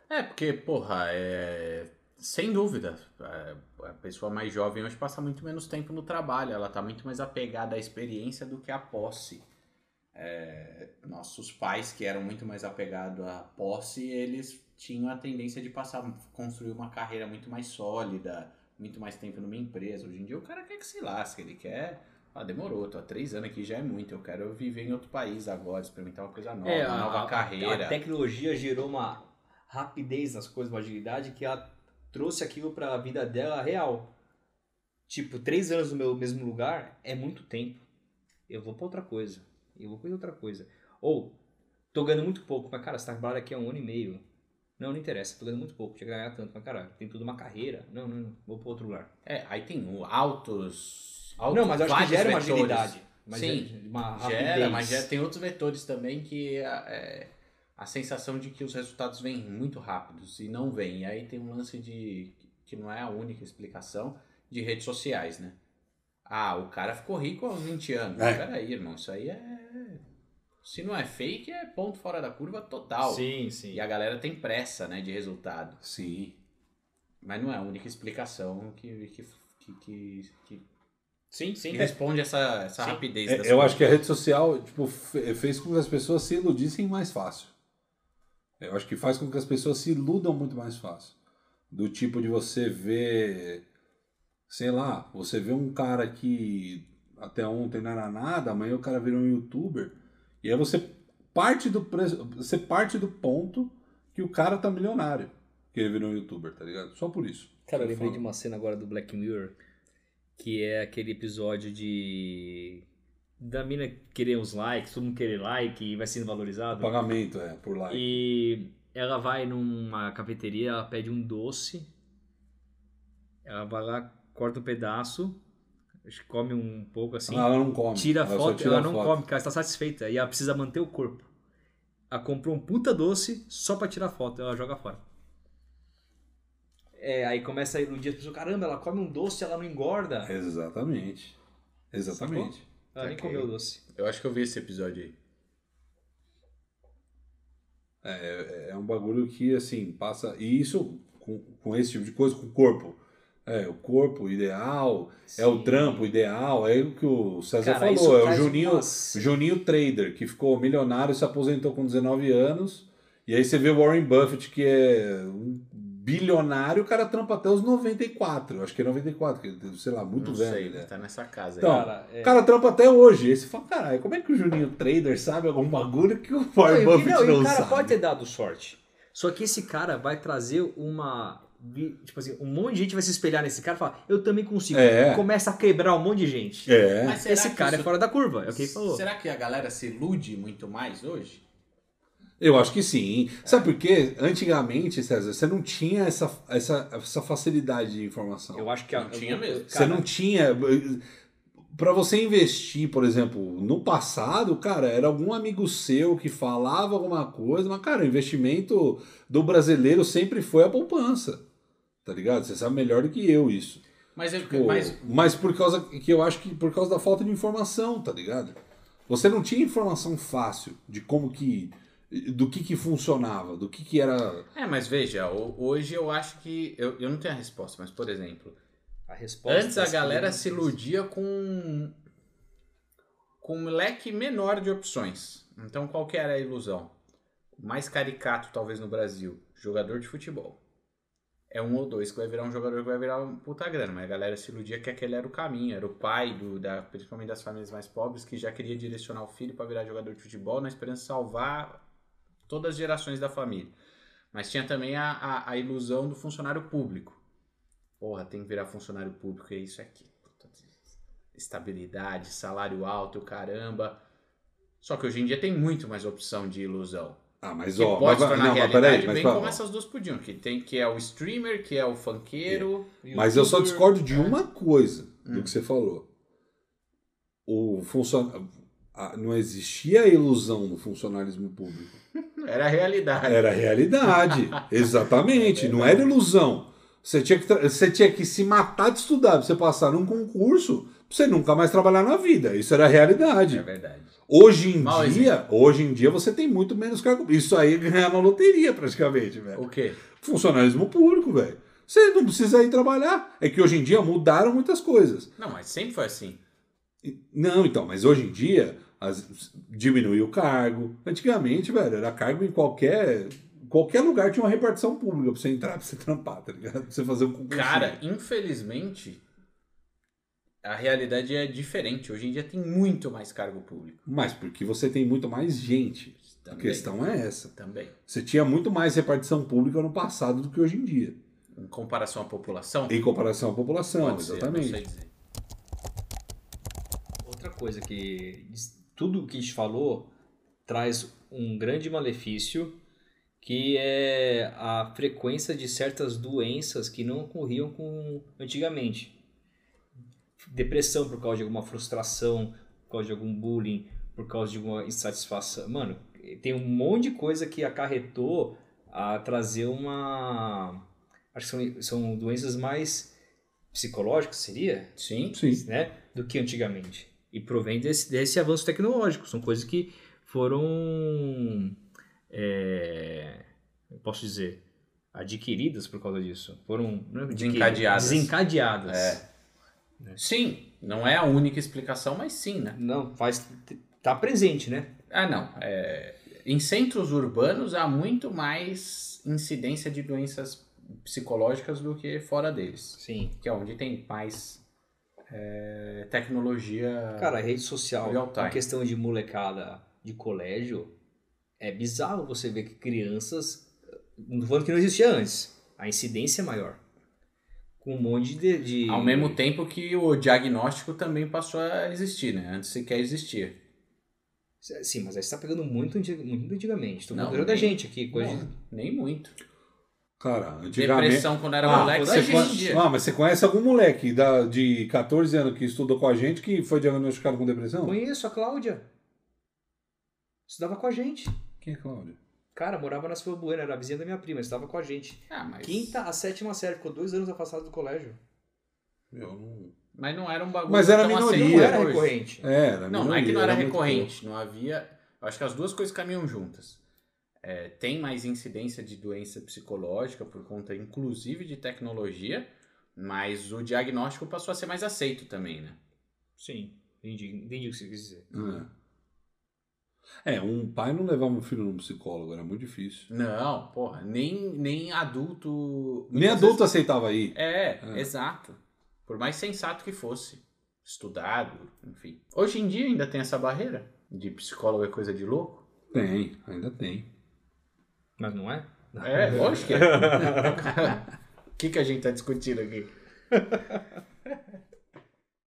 [0.09, 1.91] É, porque, porra, é.
[2.19, 6.69] Sem dúvida, é, a pessoa mais jovem hoje passa muito menos tempo no trabalho, ela
[6.71, 9.43] tá muito mais apegada à experiência do que à posse.
[10.14, 15.69] É, nossos pais, que eram muito mais apegados à posse, eles tinham a tendência de
[15.69, 16.03] passar,
[16.33, 20.07] construir uma carreira muito mais sólida, muito mais tempo numa empresa.
[20.07, 22.03] Hoje em dia o cara quer que se lasque, ele quer.
[22.35, 24.14] Ah, demorou, tô há três anos aqui, já é muito.
[24.14, 27.27] Eu quero viver em outro país agora, experimentar uma coisa nova, É, uma nova a-
[27.27, 27.87] carreira.
[27.87, 29.24] a tecnologia gerou uma
[29.66, 31.74] rapidez nas coisas, uma agilidade que ela
[32.12, 34.14] trouxe aquilo para a vida dela real.
[35.09, 37.79] Tipo, três anos no meu mesmo lugar é muito tempo.
[38.51, 39.41] Eu vou para outra coisa.
[39.79, 40.68] Eu vou para outra coisa.
[41.01, 41.33] Ou,
[41.93, 44.20] tô ganhando muito pouco, mas cara, você tá trabalhando aqui há um ano e meio.
[44.79, 47.24] Não, não interessa, tô ganhando muito pouco, tinha que ganhar tanto, mas cara, tem tudo
[47.24, 47.87] uma carreira.
[47.93, 49.11] Não, não, não, vou para outro lugar.
[49.24, 51.35] É, aí tem o altos.
[51.39, 52.62] altos não, mas eu acho que gera uma vetores.
[52.62, 53.03] agilidade.
[53.27, 54.41] Mas Sim, é uma rapidez.
[54.41, 57.29] Gera, mas já tem outros vetores também que é,
[57.77, 61.01] a sensação de que os resultados vêm muito rápidos e não vêm.
[61.01, 62.33] E aí tem um lance de
[62.64, 64.18] que não é a única explicação
[64.51, 65.53] de redes sociais, né?
[66.24, 68.20] Ah, o cara ficou rico aos 20 anos.
[68.20, 68.35] É.
[68.35, 69.41] Peraí, irmão, isso aí é.
[70.69, 73.14] Se não é fake, é ponto fora da curva total.
[73.14, 73.75] Sim, sim.
[73.75, 75.79] E a galera tem pressa, né, de resultado.
[75.81, 76.35] Sim.
[77.23, 79.23] Mas não é a única explicação que, que,
[79.61, 80.67] que, que, que-
[81.31, 81.71] Sim, sim.
[81.71, 82.91] que responde essa, essa Sim.
[82.91, 83.31] rapidez.
[83.31, 83.61] É, eu coisas.
[83.64, 87.12] acho que a rede social tipo, fe- fez com que as pessoas se iludissem mais
[87.12, 87.47] fácil.
[88.61, 91.14] Eu acho que faz com que as pessoas se iludam muito mais fácil.
[91.71, 93.69] Do tipo de você ver,
[94.49, 96.85] sei lá, você vê um cara que
[97.19, 99.93] até ontem não era nada, amanhã o cara virou um youtuber,
[100.47, 100.90] e aí você
[101.34, 103.68] parte do preço, você parte do ponto
[104.14, 105.28] que o cara tá milionário,
[105.74, 106.97] que ele virou um youtuber, tá ligado?
[106.97, 107.51] Só por isso.
[107.66, 108.26] Cara, eu lembrei de falando.
[108.26, 109.51] uma cena agora do Black Mirror,
[110.38, 112.84] que é aquele episódio de.
[113.40, 116.80] da mina querer os likes, todo mundo querer like e vai sendo valorizado.
[116.80, 117.97] Pagamento, é, por like.
[117.99, 121.84] E ela vai numa cafeteria, ela pede um doce,
[123.44, 125.38] ela vai lá, corta um pedaço,
[126.07, 127.97] acho que come um pouco assim, Ah, ela não come.
[127.97, 129.05] tira a foto, tira ela a não foto.
[129.07, 131.25] come, porque ela está satisfeita e ela precisa manter o corpo.
[132.11, 134.99] Ela comprou um puta doce só pra tirar foto, ela joga fora.
[136.99, 140.31] É, aí começa a iludir as pessoas, caramba, ela come um doce, ela não engorda.
[140.33, 141.37] Exatamente.
[141.93, 142.67] Exatamente.
[142.95, 143.81] Ela nem comeu o doce.
[143.97, 145.15] Eu acho que eu vi esse episódio aí.
[148.03, 150.37] É, é um bagulho que, assim, passa.
[150.39, 152.97] E isso com, com esse tipo de coisa, com o corpo.
[153.47, 155.62] É, o corpo ideal, é o Sim.
[155.62, 158.18] trampo ideal, é o que o César Cara, falou.
[158.18, 158.80] É o Juninho,
[159.14, 162.90] Juninho Trader, que ficou milionário, se aposentou com 19 anos.
[163.26, 167.49] E aí você vê o Warren Buffett, que é um bilionário, o cara trampa até
[167.49, 168.62] os 94.
[168.62, 170.53] Acho que é 94, que ele, sei lá, muito não velho.
[170.53, 170.80] sei, né?
[170.84, 171.70] tá nessa casa Então.
[171.70, 173.30] Cara, é- O cara trampa até hoje.
[173.30, 176.44] Aí você fala, caralho, como é que o Juninho Trader sabe algum bagulho que o
[176.55, 177.68] Warren Não, e- Buffett não, não, e o cara sabe?
[177.68, 178.78] pode ter dado sorte.
[179.12, 181.40] Só que esse cara vai trazer uma.
[182.05, 184.45] Tipo assim, um monte de gente vai se espelhar nesse cara e falar, eu também
[184.45, 184.79] consigo.
[184.79, 185.12] É.
[185.12, 186.73] E começa a quebrar um monte de gente.
[186.73, 187.07] É.
[187.27, 188.97] Esse cara isso- é fora da curva, é o que ele falou.
[188.97, 191.43] Será que a galera se ilude muito mais hoje?
[192.39, 193.31] Eu acho que sim.
[193.47, 194.14] Sabe por quê?
[194.21, 198.59] Antigamente, César, você não tinha essa, essa, essa facilidade de informação.
[198.59, 199.64] Eu acho que a- Não tinha mesmo.
[199.67, 200.55] Você não tinha.
[201.79, 207.27] Para você investir, por exemplo, no passado, cara, era algum amigo seu que falava alguma
[207.27, 208.99] coisa, mas, cara, o investimento
[209.29, 211.45] do brasileiro sempre foi a poupança.
[212.07, 212.45] Tá ligado?
[212.45, 213.83] Você sabe melhor do que eu isso.
[214.15, 217.23] Mas, eu, Pô, mas mas por causa que eu acho que por causa da falta
[217.25, 218.55] de informação, tá ligado?
[219.09, 221.71] Você não tinha informação fácil de como que
[222.33, 226.39] do que que funcionava, do que que era É, mas veja, ho- hoje eu acho
[226.39, 226.75] que.
[226.79, 228.55] Eu, eu não tenho a resposta, mas por exemplo,
[229.09, 231.93] A resposta antes a das galera se iludia com.
[233.41, 235.45] com um leque menor de opções.
[235.59, 236.91] Então qual que era a ilusão?
[237.59, 240.63] Mais caricato, talvez, no Brasil: jogador de futebol.
[241.57, 243.91] É um ou dois que vai virar um jogador que vai virar um puta grana,
[243.91, 246.83] mas a galera se iludia que aquele era o caminho, era o pai, do, da,
[246.83, 250.21] principalmente das famílias mais pobres, que já queria direcionar o filho para virar jogador de
[250.21, 251.83] futebol na esperança de salvar
[252.47, 253.73] todas as gerações da família.
[254.31, 257.19] Mas tinha também a, a, a ilusão do funcionário público.
[257.99, 260.05] Porra, tem que virar funcionário público, é isso aqui.
[261.35, 263.99] Estabilidade, salário alto, caramba.
[264.79, 267.17] Só que hoje em dia tem muito mais opção de ilusão.
[267.51, 269.84] Ah, mas ó, pode mas, tornar não, mas peraí, mas, bem pera- como essas duas
[269.84, 270.18] podiam.
[270.18, 272.86] Que, tem, que é o streamer, que é o funkeiro.
[273.14, 275.34] mas eu só discordo de uma coisa Hum.
[275.34, 276.09] do que você falou.
[277.47, 277.82] O
[279.18, 281.97] não existia a ilusão do funcionalismo público.
[282.47, 283.26] Era a realidade.
[283.34, 284.49] Era a realidade.
[284.72, 285.68] Exatamente.
[285.68, 286.68] não era ilusão.
[287.03, 290.88] Você tinha, que você tinha que se matar de estudar pra você passar num concurso
[290.88, 292.55] pra você nunca mais trabalhar na vida.
[292.57, 293.59] Isso era a realidade.
[293.59, 294.01] É verdade.
[294.29, 297.31] Hoje em Mau dia, hoje em dia você tem muito menos cargo.
[297.33, 299.61] Isso aí é ganhar na loteria, praticamente, velho.
[299.63, 299.93] O quê?
[300.21, 301.57] Funcionalismo público, velho.
[301.87, 303.37] Você não precisa ir trabalhar.
[303.41, 305.31] É que hoje em dia mudaram muitas coisas.
[305.39, 306.37] Não, mas sempre foi assim.
[307.33, 310.97] Não, então, mas hoje em dia as- diminuiu o cargo.
[311.07, 313.29] Antigamente, velho, era cargo em qualquer.
[313.69, 316.83] Qualquer lugar tinha uma repartição pública pra você entrar, pra você trampar, tá ligado?
[316.83, 317.57] Pra você fazer um concurso.
[317.63, 319.21] Cara, infelizmente,
[320.67, 322.12] a realidade é diferente.
[322.12, 323.99] Hoje em dia tem muito mais cargo público.
[324.07, 326.17] Mas porque você tem muito mais gente.
[326.43, 326.62] A Também.
[326.62, 327.49] questão é essa.
[327.51, 327.89] Também.
[328.07, 331.14] Você tinha muito mais repartição pública no passado do que hoje em dia.
[331.57, 332.89] Em comparação à população.
[332.91, 334.69] Em comparação à população, pode ser, exatamente.
[334.69, 335.07] sei dizer.
[337.25, 338.45] Outra coisa que
[338.95, 340.09] tudo que a gente falou
[340.67, 342.75] traz um grande malefício
[343.41, 349.16] que é a frequência de certas doenças que não ocorriam com antigamente.
[350.57, 352.55] Depressão por causa de alguma frustração,
[352.87, 355.69] por causa de algum bullying, por causa de alguma insatisfação.
[355.69, 355.99] Mano,
[356.41, 358.57] tem um monte de coisa que acarretou
[358.91, 360.83] a trazer uma.
[361.35, 363.15] Acho que são, são doenças mais
[363.71, 364.91] psicológicas, seria?
[364.97, 365.35] Sim.
[365.35, 365.65] Sim.
[365.67, 367.07] né, do que antigamente.
[367.31, 369.29] E provém desse, desse avanço tecnológico.
[369.29, 369.93] São coisas que
[370.25, 371.77] foram,
[372.31, 373.45] é,
[374.03, 374.63] posso dizer,
[375.13, 376.59] adquiridas por causa disso.
[376.67, 378.11] Foram não é adquiridas, Desencadeadas.
[378.11, 378.97] Desencadeadas.
[378.97, 379.36] É.
[380.16, 382.74] Sim, não é a única explicação, mas sim, né?
[382.78, 383.49] Não, faz,
[384.03, 384.88] tá presente, né?
[385.11, 385.49] Ah, não.
[385.61, 390.66] É, Em centros urbanos há muito mais incidência de doenças
[391.03, 392.97] psicológicas do que fora deles.
[392.99, 393.30] Sim.
[393.40, 394.64] Que é onde tem mais
[395.30, 397.16] é, tecnologia.
[397.18, 400.94] Cara, a rede social, a questão de molecada de colégio,
[401.59, 403.66] é bizarro você ver que crianças,
[404.16, 406.78] não falando que não existia antes, a incidência é maior.
[407.87, 408.59] Com um monte de...
[408.59, 412.49] de- Ao mesmo tempo que o diagnóstico também passou a existir, né?
[412.57, 413.55] Antes sequer existia.
[414.82, 417.07] Sim, mas aí você tá pegando muito, muito antigamente.
[417.07, 418.43] Tô Não, falando da nem- gente aqui, coisa de...
[418.43, 419.30] Não, nem muito.
[420.18, 421.07] Cara, antigamente.
[421.11, 422.37] Depressão quando era Ah, moleque, Você hoje gente.
[422.39, 422.72] em dia.
[422.72, 426.14] conhece, ah, mas você conhece algum moleque da, de 14 anos que estudou com a
[426.14, 427.84] gente que foi diagnosticado com depressão?
[427.87, 428.82] Conheço a Cláudia.
[430.49, 431.24] Estudava com a gente.
[431.61, 432.16] Quem é Cláudio?
[432.57, 435.23] Cara, morava na Silva Bueno, era a vizinha da minha prima, estava com a gente.
[435.29, 435.67] Ah, mas...
[435.67, 438.19] Quinta a sétima série, ficou dois anos afastado do colégio.
[439.13, 439.73] Eu não.
[439.95, 441.45] mas não era um bagulho Mas era tão minoria.
[441.45, 442.47] assim Não era recorrente.
[442.47, 444.91] É, era Não, não é que minoria, não era muito recorrente, não havia.
[445.21, 446.79] Eu acho que as duas coisas caminham juntas.
[447.43, 452.49] É, tem mais incidência de doença psicológica por conta, inclusive, de tecnologia,
[452.97, 455.77] mas o diagnóstico passou a ser mais aceito também, né?
[456.35, 458.27] Sim, entendi, entendi o que você quis dizer.
[458.33, 458.67] pouco.
[460.25, 460.41] É.
[460.41, 463.07] Um pai não levava um filho num psicólogo, era muito difícil.
[463.15, 466.09] Não, porra, nem, nem adulto.
[466.11, 467.29] Nem adulto aceitava aí.
[467.29, 468.01] vezes- É, É.
[468.01, 468.55] exato.
[469.07, 470.45] Por mais sensato que fosse.
[470.85, 472.21] Estudado, enfim.
[472.35, 475.69] Hoje em dia ainda tem essa barreira de psicólogo é coisa de louco.
[475.93, 477.13] Tem, ainda tem.
[478.19, 478.65] Mas não é?
[479.05, 479.79] É, lógico que é.
[481.47, 482.87] O que, que a gente tá discutindo aqui?